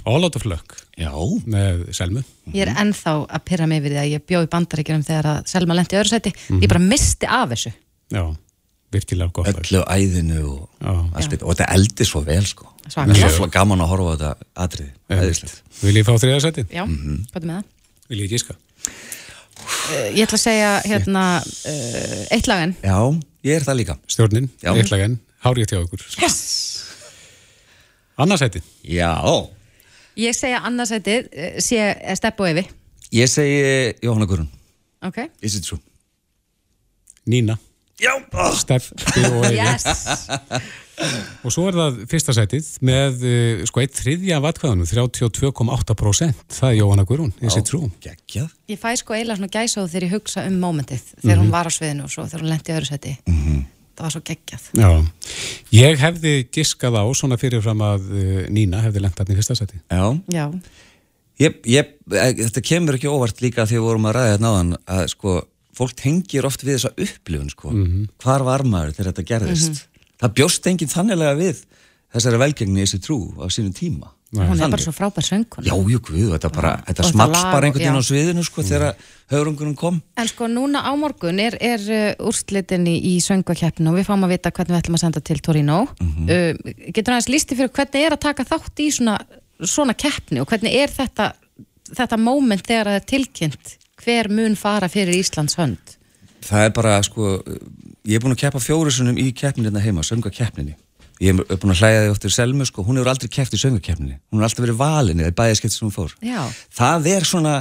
[0.04, 1.10] All Out of Luck Já,
[1.48, 2.22] með Selmu.
[2.54, 5.46] Ég er ennþá að pyrra mig við því að ég bjóð í bandaríkjunum þegar að
[5.50, 7.72] Selma lendi í öðru sæti Ég bara misti af þessu
[8.14, 8.22] Já,
[8.94, 9.48] virkilega gott.
[9.50, 10.92] öllu æðinu og Já.
[11.18, 12.68] allt þetta, og þetta eldi svo vel sko.
[12.86, 13.30] Svakalega.
[13.32, 15.62] Svo gaman að horfa á þetta atriði, aðeinslegt.
[15.80, 16.66] Vil ég fá þriðasæti?
[16.70, 17.64] Já, hvað er með það?
[18.12, 18.54] Vil ég gíska?
[19.64, 22.98] Uh, Ég ætla að segja hérna uh, eitt lagan Já,
[23.48, 23.96] ég er það líka.
[24.12, 24.70] Stjórnin, Já.
[24.76, 26.04] eitlagan, hárið hjá ykkur.
[26.22, 26.38] yes.
[28.20, 29.10] Annarsæti, Já,
[30.20, 32.66] Ég segja annarsætið uh, sé eh, Stepp og Evi
[33.14, 33.58] ég segi
[34.04, 34.48] Jóhanna Gurun,
[35.04, 35.80] Ok is it true?
[37.26, 37.56] Nína,
[38.00, 38.56] Já, oh.
[38.58, 39.60] Steffi og Evi.
[39.62, 39.86] Yes
[41.42, 43.24] Og svo er það fyrsta sætið með
[43.66, 46.44] sko eitt þriðja af atkvæðunum, 32,8%.
[46.54, 47.88] Það er Jóhanna Guðrún, is it true?
[48.04, 48.52] geggjað.
[48.70, 51.72] Ég fæ sko eiginlega svona gæsáð þegar ég hugsa um mómentið þegar hún var á
[51.74, 53.16] sviðinu og svo þegar hún lendi öðru sæti
[53.94, 54.64] Það var svo geggjað.
[54.80, 54.88] Já.
[55.74, 59.78] Ég hefði giskað á svona fyrirfram að uh, Nína hefði lent hann í fyrsta sæti.
[59.86, 60.44] Já, Já,
[61.42, 64.74] ég, ég, eh, þetta kemur ekki óvart líka þegar við vorum að ræða þetta náðan
[64.96, 65.36] að sko,
[65.78, 67.74] fólk tengir oft við þessa upplifun sko.
[68.22, 69.86] hvar var maður þegar þetta gerðist?
[70.22, 71.64] Það bjóst enginn þanniglega við
[72.14, 75.66] þessari velgengni í þessi trú á sínum tíma hún er bara svo frábær söngkona.
[75.68, 78.98] Já, jú, guð, þetta, bara, þetta lag bara einhvern veginn á sviðinu sko, þegar
[79.32, 80.00] höfrungunum kom.
[80.18, 84.26] En sko núna á morgun er, er uh, úrslitin í, í söngakeppinu og við fáum
[84.26, 85.80] að vita hvernig við ætlum að senda til Torino.
[86.02, 86.28] Mhm.
[86.28, 89.16] uh, Getur aðeins lísti fyrir hvernig er að taka þátt í svona,
[89.62, 91.32] svona keppni og hvernig er þetta
[91.92, 93.74] þetta moment þegar það er tilkynnt?
[94.04, 95.96] Hver mun fara fyrir Íslands hönd?
[96.44, 97.36] Það er bara, sko,
[98.04, 100.76] ég er búin að keppa fjórusunum í keppninina heima, söngakeppninni.
[101.22, 104.16] Ég er búin að hlæða því oftir Selmu, sko, hún hefur aldrei keppt í söngakeppninni.
[104.32, 106.14] Hún hefur alltaf verið valinni, það er bæðið skipt sem hún fór.
[106.24, 106.40] Já,
[106.74, 107.52] Það er svona,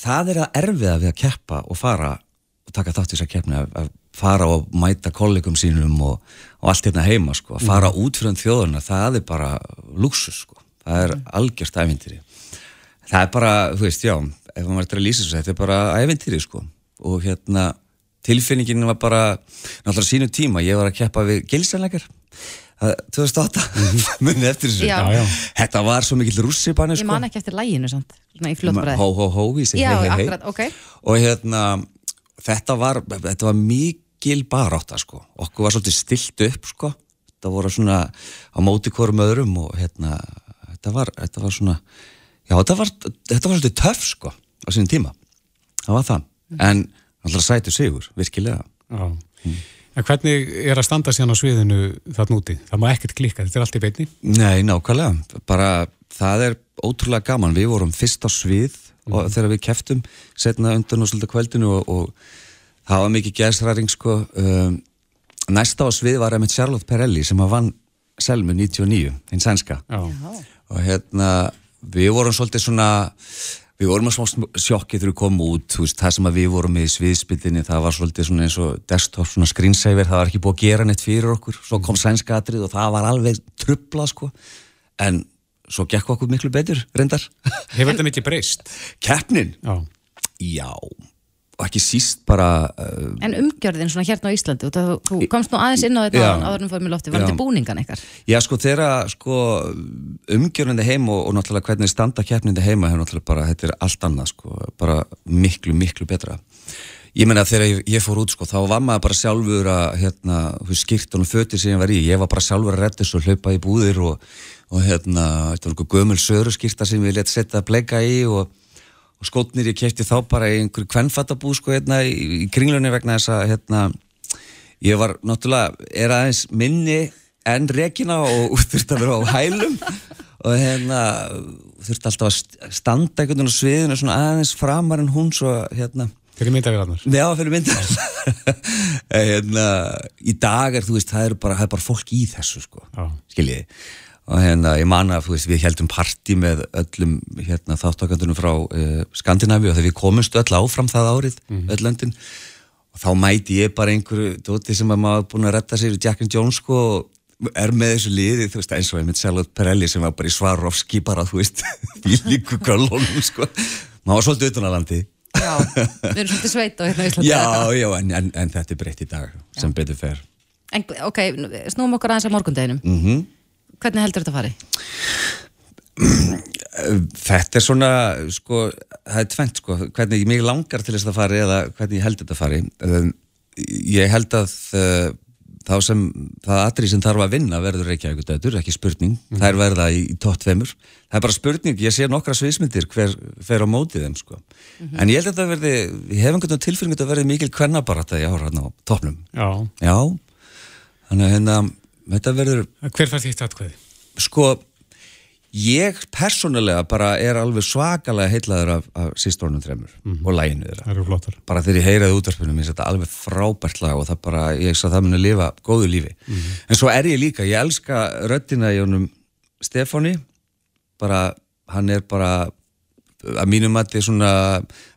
[0.00, 3.32] það er að erfiða við að keppa og fara og taka þátt í þess að
[3.34, 6.20] keppni, að, fara og mæta kollegum sínum og,
[6.62, 9.50] og allt hérna heima, sko, að fara út fyrir þjóðuna, það er bara
[9.92, 10.56] luxus, sko.
[10.86, 12.20] Það er algjört ævintýri.
[13.10, 14.14] Það er bara, þú veist, já,
[14.56, 16.62] ef maður er að lýsa þessu, þetta er bara ævintýri, sko.
[17.04, 17.66] Og hérna,
[18.26, 19.22] tilfinningin var bara,
[19.84, 22.06] náttúrulega sínu tíma, ég var að keppa við gilsanleikar,
[22.76, 23.62] 2008,
[24.24, 24.84] munið eftir þessu.
[24.84, 24.98] Já.
[25.00, 25.36] Já, já.
[25.62, 27.08] Þetta var svo mikill rússipannu, ég sko.
[27.08, 28.12] man ekki eftir læginu samt,
[29.00, 29.44] Hó, hó, hó,
[31.08, 31.62] Og hérna,
[32.44, 35.22] þetta var, þetta var mikil barátta, sko.
[35.46, 36.90] Okkur var svolítið stilt upp, sko.
[37.30, 40.18] Þetta voru svona á móti hvorum öðrum og hérna,
[40.74, 41.78] þetta var, þetta var svona,
[42.44, 45.14] já, þetta var, þetta var svolítið töff, sko, á sínum tíma.
[45.86, 46.28] Það var það.
[46.60, 46.84] En,
[47.24, 48.60] alltaf sætu sigur, virkilega.
[48.92, 49.08] Já.
[49.96, 51.78] En hvernig er að standa síðan á sviðinu
[52.16, 52.58] þarna úti?
[52.68, 54.08] Það má ekkert klikka, þetta er allt í beinni.
[54.36, 55.70] Nei, nákvæmlega, bara
[56.12, 58.76] það er ótrúlega gaman, við vorum fyrst á svið
[59.06, 60.02] og þegar við keftum
[60.36, 64.78] setna undan og svolítið kvöldinu og, og það var mikið gæsræring sko um,
[65.54, 67.74] næsta á svið var einmitt Charlotte Perrelli sem að vann
[68.16, 70.00] Selmu 99, hinn sænska Já.
[70.00, 71.50] og hérna
[71.84, 72.88] við vorum svolítið svona
[73.80, 76.84] við vorum að smá sjokki þegar við komum út veist, það sem við vorum í
[76.90, 80.62] sviðspildinni það var svolítið svona eins og desktop svona screensaver, það var ekki búið að
[80.64, 81.58] gera neitt fyrir okkur.
[81.66, 84.30] Svo kom sænska atrið og það var alveg trubla sko,
[85.04, 85.24] en
[85.68, 87.26] svo gekk okkur miklu betur, reyndar.
[87.74, 88.70] Hefur þetta mikið breyst?
[89.06, 89.76] keppnin, Já.
[90.40, 90.72] já
[91.56, 95.52] og ekki síst bara uh, En umgjörðin svona hérna á Íslandi og það, þú komst
[95.52, 98.02] nú aðeins inn á þetta áður en fórum í lofti, var þetta búningan eitthvað?
[98.28, 99.38] Já, sko, þeirra, sko,
[100.36, 104.04] umgjörnandi heim og, og náttúrulega hvernig standa keppnindi heima hefur náttúrulega bara, þetta er allt
[104.10, 106.36] annað, sko, bara miklu, miklu betra.
[107.16, 110.42] ég meina þegar ég, ég fór út sko þá var maður bara sjálfur að hérna,
[110.82, 113.62] skýrtunum fötir sem ég var í, ég var bara sjálfur að redda og hlaupa í
[113.64, 114.28] búðir og,
[114.68, 118.26] og hérna, þetta var einhver gömul söru skýrta sem ég let setja að bleika í
[118.28, 118.52] og,
[119.16, 123.16] og skótnir ég kæfti þá bara í einhverju kvennfattabúð sko hérna í, í kringlunni vegna
[123.16, 123.86] þess að hérna
[124.84, 127.06] ég var náttúrulega, er aðeins minni
[127.46, 129.80] en rekina og þurfti að vera á hælum
[130.46, 131.00] og hérna
[131.86, 136.10] þurfti alltaf að standa einhvern veginn á sviðinu svona aðeins framar en hún svo hérna
[136.36, 137.00] Fyrir myndavélarnar?
[137.08, 138.56] Já, fyrir myndavélarnar.
[139.30, 139.68] hérna,
[140.20, 142.82] í dag er, þú veist, það er bara, það er bara fólk í þessu, sko,
[143.32, 143.62] skiljiði.
[144.26, 149.70] Og hérna, ég man að, við heldum parti með öllum, hérna, þáttakandunum frá uh, Skandinavíu
[149.70, 151.36] og þegar við komumst öll áfram það árið,
[151.70, 152.14] öll löndin,
[152.90, 156.24] og þá mæti ég bara einhverju dóti sem að maður búin að retta sér Jack
[156.26, 156.80] and Jones, sko,
[157.44, 160.30] og er með þessu liði, þú veist, eins og einmitt Charlotte Perrelli sem var bara
[160.30, 161.62] í Swarovski bara, þú veist,
[162.10, 163.46] í líku gölunum, sko.
[164.06, 165.00] Maður var svolítið utan að landi.
[165.36, 167.28] Já, við erum svolítið sveit á hérna Íslandi.
[167.28, 167.42] Já,
[167.76, 170.22] já, en, en, en þetta er breytt í dag sem betur fer.
[170.74, 171.20] En, ok,
[171.70, 172.82] snúum okkur aðeins að morgundeginum.
[172.82, 173.26] Mm
[173.82, 174.54] Hvernig heldur þetta að fari?
[177.16, 177.90] Þetta er svona,
[178.36, 178.66] sko,
[179.06, 182.20] það er tvent, sko, hvernig mig langar til þess að fari eða hvernig ég held
[182.20, 182.64] þetta að fari.
[182.84, 183.14] Um,
[183.56, 185.06] Ég held að uh,
[185.66, 186.00] þá sem,
[186.44, 189.86] það atrið sem þarf að vinna verður ekki eitthvað döður, ekki spurning, það er verða
[189.94, 190.74] í, í tótt tveimur.
[191.08, 193.16] Það er bara spurning, ég sé nokkra sviðsmyndir hver
[193.48, 194.38] fer á mótið þeim, sko.
[194.92, 195.72] En ég held að þetta verði,
[196.12, 199.16] ég hef einhvern tilfyrning að þetta verði mikil kvennabarata í ára á toppnum.
[199.32, 199.48] Já.
[199.80, 199.96] Já,
[201.08, 201.58] þannig að hérna,
[202.14, 203.74] þetta verður, Hver fær þitt atkvæði?
[204.16, 204.46] sko
[205.56, 209.92] ég persónulega bara er alveg svakalega heitlaður af, af sístónum þremur
[210.26, 210.84] og læginu þeirra.
[211.48, 214.76] Bara þegar ég heyraði útvarpinu mér finnst þetta alveg frábært lag og það bara, ég
[214.76, 216.12] svo að það muni lifa góðu lífi.
[216.68, 219.08] En svo er ég líka, ég elska röddina í honum
[219.64, 220.18] Stefáni.
[221.00, 221.32] Bara,
[221.72, 222.50] hann er bara
[223.26, 224.32] að mínum að þetta er svona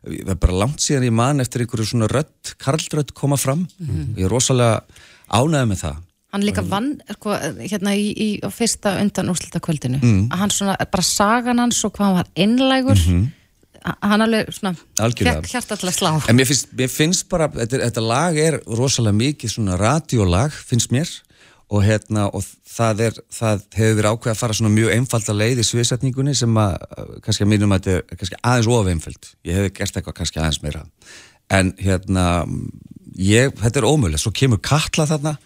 [0.04, 3.64] það er bara langt síðan ég man eftir einhverju svona rödd, karlrödd koma fram.
[4.20, 4.82] Ég er rosalega
[5.32, 5.98] ánægð með það
[6.30, 9.98] Hann líka vann, sko, hérna í, í fyrsta undan úrslita kvöldinu.
[9.98, 10.28] Mm.
[10.30, 13.02] Að hann svona, bara sagan hans og hvað hann var einlægur.
[14.04, 16.12] Hann alveg svona, fekk hjarta til að slá.
[16.30, 20.94] En mér finnst, mér finnst bara, þetta, þetta lag er rosalega mikið svona radiolag, finnst
[20.94, 21.10] mér,
[21.70, 25.62] og hérna, og það er, það hefur verið ákveð að fara svona mjög einfalda leið
[25.64, 26.78] í sviðsetningunni sem að,
[27.26, 29.30] kannski að mínum að þetta er kannski aðeins of einföld.
[29.48, 30.84] Ég hef gert eitthvað kannski aðeins meira.
[31.58, 32.26] En hérna,
[33.18, 35.38] ég, þetta er ómögulegt, svo kemur Katla þarna,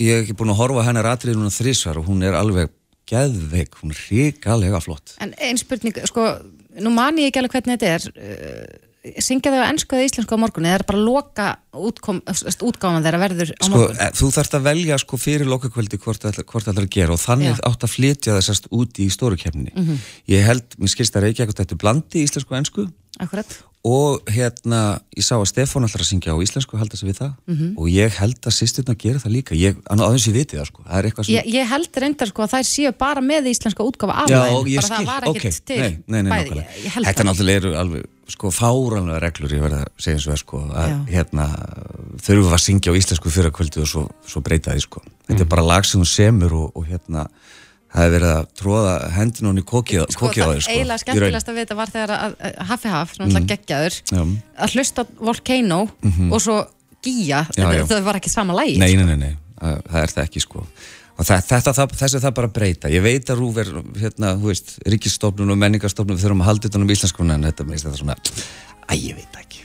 [0.00, 2.70] ég hef ekki búin að horfa hennar atrið núna þrísvar og hún er alveg
[3.10, 5.16] geðveik, hún er ríkalega flott.
[5.20, 6.28] En einn spurning, sko,
[6.80, 8.08] nú man ég ekki alveg hvernig þetta er.
[8.16, 8.88] Uh,
[9.18, 10.68] syngja þau ennsku eða íslensku á morgunni?
[10.70, 13.96] eða er bara loka útkom, útgáman þeirra verður á Sko, morgun?
[13.98, 17.50] eh, þú þarft að velja sko fyrir lokakvöldi hvort það ætlar að gera og þannig
[17.58, 17.64] Já.
[17.66, 19.74] átt að flytja þessast út í stórukefninni.
[19.74, 19.98] Mhm.
[20.30, 22.86] Ég held, mér skilst að Reykjavík þetta blandi íslensku og ennsku
[23.20, 23.46] Akkurat.
[23.84, 27.32] og hérna, ég sá að Stefán ætlar að syngja á íslensku, halda sig við það
[27.50, 27.74] Mhm.
[27.76, 30.98] og ég held að sýsturna gera það líka ég, aðeins ég viti það sko, það
[30.98, 34.14] er eitthvað sem Ég, ég held reyndar sko að þær séu bara með íslenska útgáfa
[34.22, 36.66] af ég bara skil, það var ekkert til nei, nei, nei, nákvæmlega.
[36.94, 37.26] held Þetta það.
[37.26, 40.88] náttúrulega eru alveg sko fáranlega reglur, ég verða að segja eins og það sko, að
[40.88, 40.98] Já.
[41.12, 41.46] hérna
[42.22, 45.02] þurfum við að syngja á íslensku fyrir að kvöldu og svo, svo breyta því sko.
[45.26, 45.40] Þetta Mm.
[45.40, 47.26] er bara lag sem hún semur og, og hérna
[47.92, 49.64] það hefur verið að tróða hendin hún í
[50.12, 50.70] Sko, kokið á sko.
[50.72, 51.02] eiginlega í raun.
[51.04, 53.50] skemmtilegast að vita var þegar að, að Haffi Haff, náttúrulega Mm.
[53.52, 53.94] geggjaður
[54.58, 56.32] að hlusta Volcano Mhm.
[56.32, 56.56] og svo
[57.82, 57.86] já.
[57.86, 60.66] það var ekki sama lægi Nei, nei, nei, nei, það er það ekki sko
[61.18, 61.88] og það, þetta, það,
[62.34, 63.68] bara að breyta ég veit að Rúf er,
[64.00, 67.64] hérna, þú veist ríkistofnun og menningarstofnun, við þurfum að halda þetta um íslenskuna en þetta,
[67.84, 68.16] þetta svona
[68.88, 69.60] æ, ég veit ekki,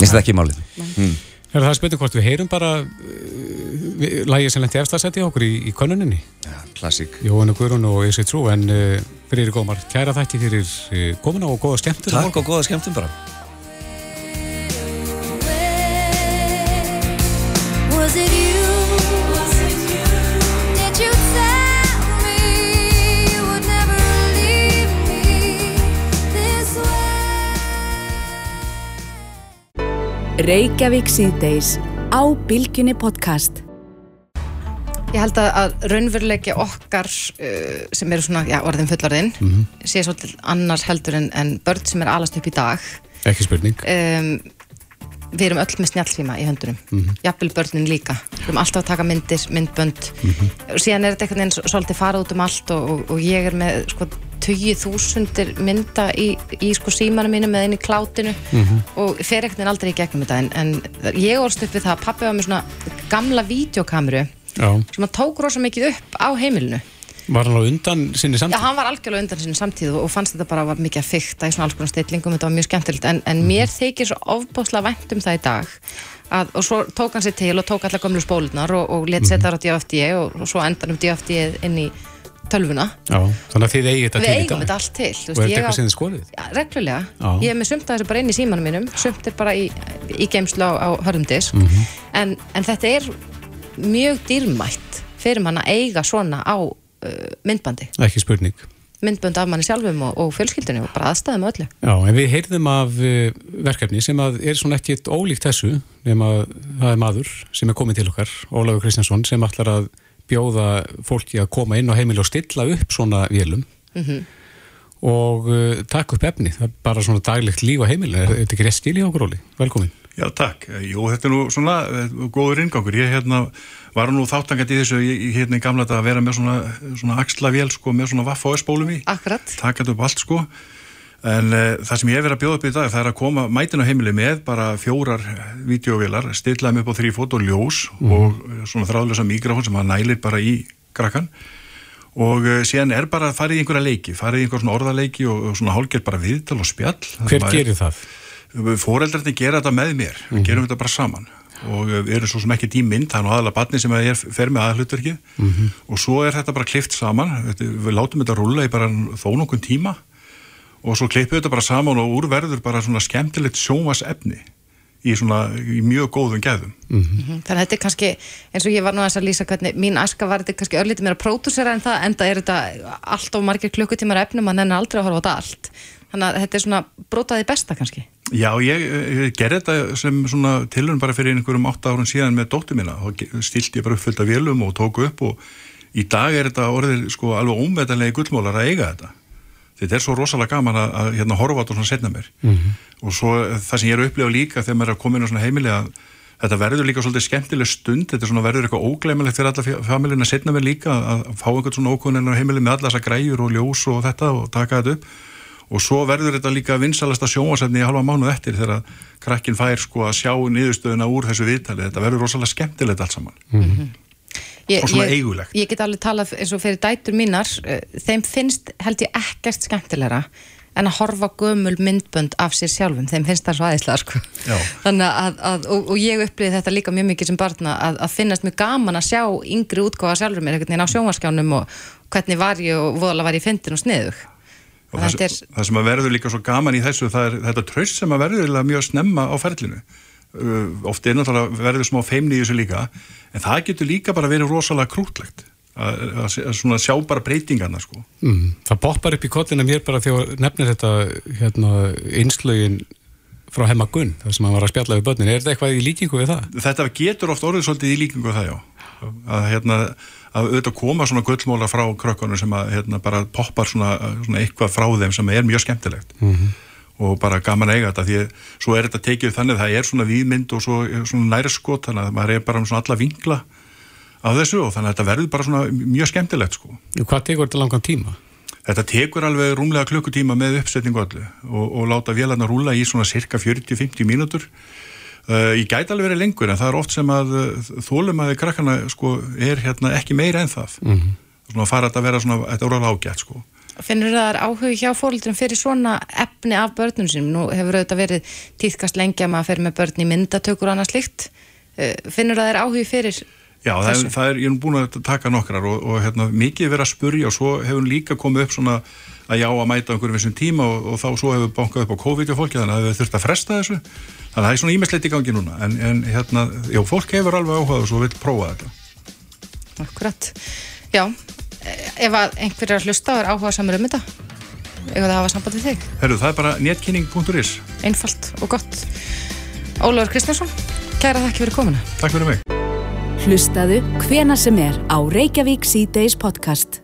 [0.00, 1.29] minnst þetta ekki málið.
[1.50, 5.72] Er það spurning hvort við heyrum bara uh, lægið sem lendi efstasætti okkur í, í
[5.74, 6.20] könnuninni?
[6.46, 7.16] Já, klassík.
[7.26, 11.58] Jóhannu Guðrún og Isi Trú, en uh, fyrir gómar, kæra þætti fyrir uh, komuna og
[11.58, 12.14] góða skemmtun.
[12.14, 13.10] Takk og góða skemmtun bara.
[17.98, 18.69] Was it you?
[30.40, 31.74] Reykjavík síðdeis
[32.14, 33.60] á Bilginni podcast.
[35.10, 39.64] Ég held að, að raunveruleiki okkar uh, sem eru svona, já, orðin fullorðin Mhm.
[39.84, 42.78] sé svolítið annars heldur en, en börn sem er alast upp í dag
[43.26, 43.74] Ekki spurning.
[43.84, 44.30] um,
[45.34, 47.18] við erum öll með snjallsíma í höndunum Mhm.
[47.26, 50.10] jafnvel börnin líka við erum alltaf að taka myndir, myndbönd
[50.70, 53.18] og síðan er þetta einhvern veginn svo- svolítið farað út um allt og, og, og
[53.20, 54.06] ég er með sko
[54.40, 56.28] tugi þúsundir mynda í,
[56.60, 58.78] í sko símanum mínu með inn í klátinu Mhm.
[58.96, 61.96] og fer einhvern veginn aldrei í gegnum þetta en, en ég orðst upp við það
[61.96, 62.62] að pappi var með svona
[63.10, 64.24] gamla vídeokameru
[64.56, 64.70] Já.
[64.94, 66.80] sem hann tók rosa mikið upp á heimilinu
[67.30, 68.58] Var hann á undan sinni Já, samtíð?
[68.64, 71.52] hann var algjörlega undan sinni samtíð og fannst þetta bara var mikið að fykta í
[71.54, 75.12] svona alls konar stillingum, þetta var mjög skemmtilegt en, en mér þykir svo ofbáslega vænt
[75.14, 75.68] um það í dag
[76.30, 79.26] að, og svo tók hann sér til og tók allar gömlu spólunar og, og let
[79.28, 81.86] setja þar á DFD og, og svo endan um DFD inn í
[82.54, 83.18] tölvuna Já,
[83.52, 84.64] þannig að þið eigið þetta Við til í eigum dag.
[84.64, 86.24] þetta allt til Og er þetta eitthvað sem þið skoðið?
[86.36, 87.30] Já, reglulega, Já.
[87.44, 89.68] ég er með sumt að þessu bara inn í símanum mínum sumt er bara í,
[90.18, 91.86] í geimslu á, á hörðumdis Mhm.
[92.22, 93.08] en, en þetta er
[93.80, 98.54] mjög dýrmætt fyrir mann að eiga svona á uh, myndbandi Ekki spurning.
[99.00, 102.66] myndbönd af manni sjálfum og, og fjölskyldunni og bara aðstæðum öllu Já, en við heyrðum
[102.68, 103.30] af uh,
[103.64, 106.42] verkefni sem að er svona ekkit ólíkt þessu nema að
[106.82, 109.88] það er maður sem er komin til okkar, Ólafur Kristjánsson sem ætlar að
[110.30, 110.66] bjóða
[111.06, 113.64] fólki að koma inn á heimili og stilla upp svona vélum
[113.98, 114.20] Mhm.
[115.02, 118.42] og uh, taka upp efni, það er bara svona daglegt líf á heimili, er er
[118.44, 119.38] þetta ekki rétt stíl í okkur Óli?
[119.58, 119.90] Velkomin.
[120.18, 120.66] Já, takk.
[120.84, 122.92] Jú, þetta er nú svona eh, góður inngangur.
[122.98, 123.38] Ég hérna,
[123.94, 126.56] var nú þáttangandi í þessu ég, ég, hérna í gamla þetta að vera með svona,
[127.00, 128.98] svona axlavél sko, með svona vaffa og spólum í.
[129.08, 129.54] Akkurat.
[129.62, 130.42] Takkat upp allt sko.
[131.22, 133.16] En uh, það sem ég hef verið að bjóða upp í dag það er að
[133.20, 135.20] koma mætin á heimili með bara fjórar
[135.68, 138.12] videóvélar, stilla þeim upp á þrýfót og ljós Mhm.
[138.12, 140.64] og eh, svona þráðlösa mikrofón sem að nælir bara í
[140.96, 141.28] krakkan
[142.16, 145.44] og síðan er bara að fara í einhverja leiki, fara í einhver svona orðaleiki og,
[145.52, 146.96] og svona hálfgerð bara viðtal og spjall.
[147.28, 148.00] Hver gerir það?
[148.82, 151.28] Fóreldrarnir gera þetta með mér, við gerum þetta bara saman
[151.70, 154.48] og við erum svo sem ekki tímynd, það er nú aðalega barni sem er, fer
[154.50, 155.66] með aðhlutverkið Mhm.
[155.92, 159.60] og svo er þetta bara klift saman, við látum þetta rúlla í bara þó nokkur
[159.60, 159.94] tíma
[160.82, 164.40] og svo klippum við þetta bara saman og úrverður bara svona skemmtilegt sjómas efni
[165.00, 166.72] í svona, í mjög góðum gæðum.
[166.88, 167.40] Mhm.
[167.46, 168.10] Þannig að þetta er kannski,
[168.52, 171.16] eins og ég var nú að lýsa hvernig mín aska var þetta kannski örlítið meira
[171.16, 172.58] pródúsera en það, enda er þetta
[173.00, 175.70] allt of margir klukkutímar efnum, mann enn aldrei að horfa á þetta allt.
[176.10, 178.04] Þannig að þetta er svona brotaði besta kannski.
[178.30, 182.50] Já, ég, ég gerði þetta sem svona tilhörn bara fyrir einhverjum 8 árun síðan með
[182.50, 185.40] dóttur mína og stilti ég bara uppfyllt af vélum og tóku upp og
[185.94, 189.14] í dag er þetta orðið sko alveg ómetanlega gullmólar að eiga þetta.
[189.80, 192.30] Þetta er svo rosalega gaman að, að hérna horfa á þetta svona setna mér
[193.00, 195.24] og svo það sem ég er að upplifa líka þegar maður er að koma inn
[195.24, 195.86] á svona heimili að
[196.40, 198.06] þetta verður líka svolítið skemmtileg stund.
[198.12, 201.92] Þetta svona verður eitthvað ógleimilegt fyrir alla familina setna mér líka að, fá einhvern svona
[201.92, 205.04] ókunin á heimili með alla þessa græjur og ljós og þetta og taka þetta upp.
[205.70, 208.80] Og svo verður þetta líka vinsalasta sjónvasefni í halva mánuð eftir þegar
[209.22, 211.84] krakkin fær sko að sjá niðurstöðuna úr þessu viðtali.
[211.86, 213.36] Þetta verður rosalega skemmtilegt allt saman
[214.70, 215.54] Ég, Og svona ég, eigulegt.
[215.58, 219.66] Ég get alveg talað eins og fyrir dætur mínar, eh, þeim finnst held ég ekkert
[219.66, 220.24] skemmtilegra
[220.78, 224.20] en að horfa gömul myndbönd af sér sjálfum, þeim finnst það svo aðeinslega sko.
[224.84, 228.14] Þannig að, að og, og ég upplýði þetta líka mjög mikið sem barna að, að
[228.14, 231.80] finnast mjög gaman að sjá yngri útgáfa sjálfur mér einhvern veginn á sjónvarskjánum og
[232.14, 234.22] hvernig var ég og voðalega var ég fyndin og sniðug
[234.90, 238.00] og það, sem, það sem að verður líka svo gaman í þessu er þetta tröst
[238.00, 239.82] sem að verður mjög snemma á ferlinu
[240.90, 242.84] oft er náttúrulega verður smá feimni í þessu líka
[243.34, 245.44] en það getur líka bara verið rosalega krútlegt
[245.80, 248.54] að, svona sjá bara breytingarna sko Mm.
[248.68, 250.90] Það poppar upp í kollina mér bara þegar nefnir þetta
[251.40, 251.70] hérna,
[252.20, 252.80] einslögin
[253.50, 255.28] frá Hemma Gunn, þar sem hann var að spjalla við börnin.
[255.32, 256.44] Er þetta eitthvað í líkingu við það?
[256.62, 258.56] þetta getur oft orðið svolítið í líkingu við það já
[259.26, 259.78] að hérna
[260.30, 264.70] að auðvitað koma svona gullmóla frá krökkunum sem að hérna bara poppar svona, svona eitthvað
[264.76, 266.52] frá þeim sem er mjög skemmtilegt Mhm.
[267.00, 269.88] Og bara gaman eiga þetta því að svo er þetta tekið þannig að það er
[269.88, 272.98] svona víðmynd og svo er svona nærskot þannig að maður er bara um svona alla
[273.00, 273.38] vinkla
[274.20, 276.74] á þessu og þannig að þetta verður bara svona mjög skemmtilegt sko.
[277.00, 278.12] Og hvað tekur þetta langan tíma?
[278.60, 283.08] Þetta tekur alveg rúmlega klukkutíma með uppsetningu öllu og, og láta vélarna rúla í svona
[283.08, 284.44] cirka 40-50 mínútur
[285.30, 288.30] Uh, ég gæti alveg verið lengur en það er oft sem að uh, þólum að
[288.40, 291.10] krakkana sko, er hérna ekki meira en það Mhm.
[291.52, 292.66] svona að fara þetta að vera svona þetta
[293.86, 297.32] Finnur það áhug hjá fóröldrum fyrir svona efni af börnum sínum?
[297.34, 300.90] Nú hefur auðvitað verið tíðkast lengi að maður fer með börn í myndatökur og annað
[300.92, 301.28] slíkt.
[301.76, 303.22] Eh, Finnur það áhug fyrir
[303.60, 306.30] Já, það er, það er, ég er nú búin að taka nokkrar og, og hérna,
[306.32, 308.76] mikið verið að spurja og svo hefur líka komið upp svona
[309.30, 312.02] að já að mæta einhverjum vissum tíma og, og þá svo hefur bankað upp á
[312.04, 314.62] COVID og fólki þannig að það hefur þurft að fresta þessu þannig að það er
[314.62, 318.00] svona ímestleit í gangi núna en, en hérna, já, fólk hefur alveg áhugað og svo
[318.00, 318.72] vil prófa þetta
[319.80, 320.32] Akkurat.
[320.92, 321.04] Já,
[321.64, 324.02] ef að einhverjar að hlusta og er áhuga samur um þetta,
[324.90, 328.84] ef það hafa samband við þig, Herru, það er bara netkynning.is einfalt og gott.
[329.80, 330.50] Ólafur Kristjánsson,
[331.00, 331.84] kæra þakki fyrir komuna.
[332.02, 332.50] Takk fyrir mig
[333.20, 336.80] Hlustaðu hvena sem er á Reykjavík C-Days podcast.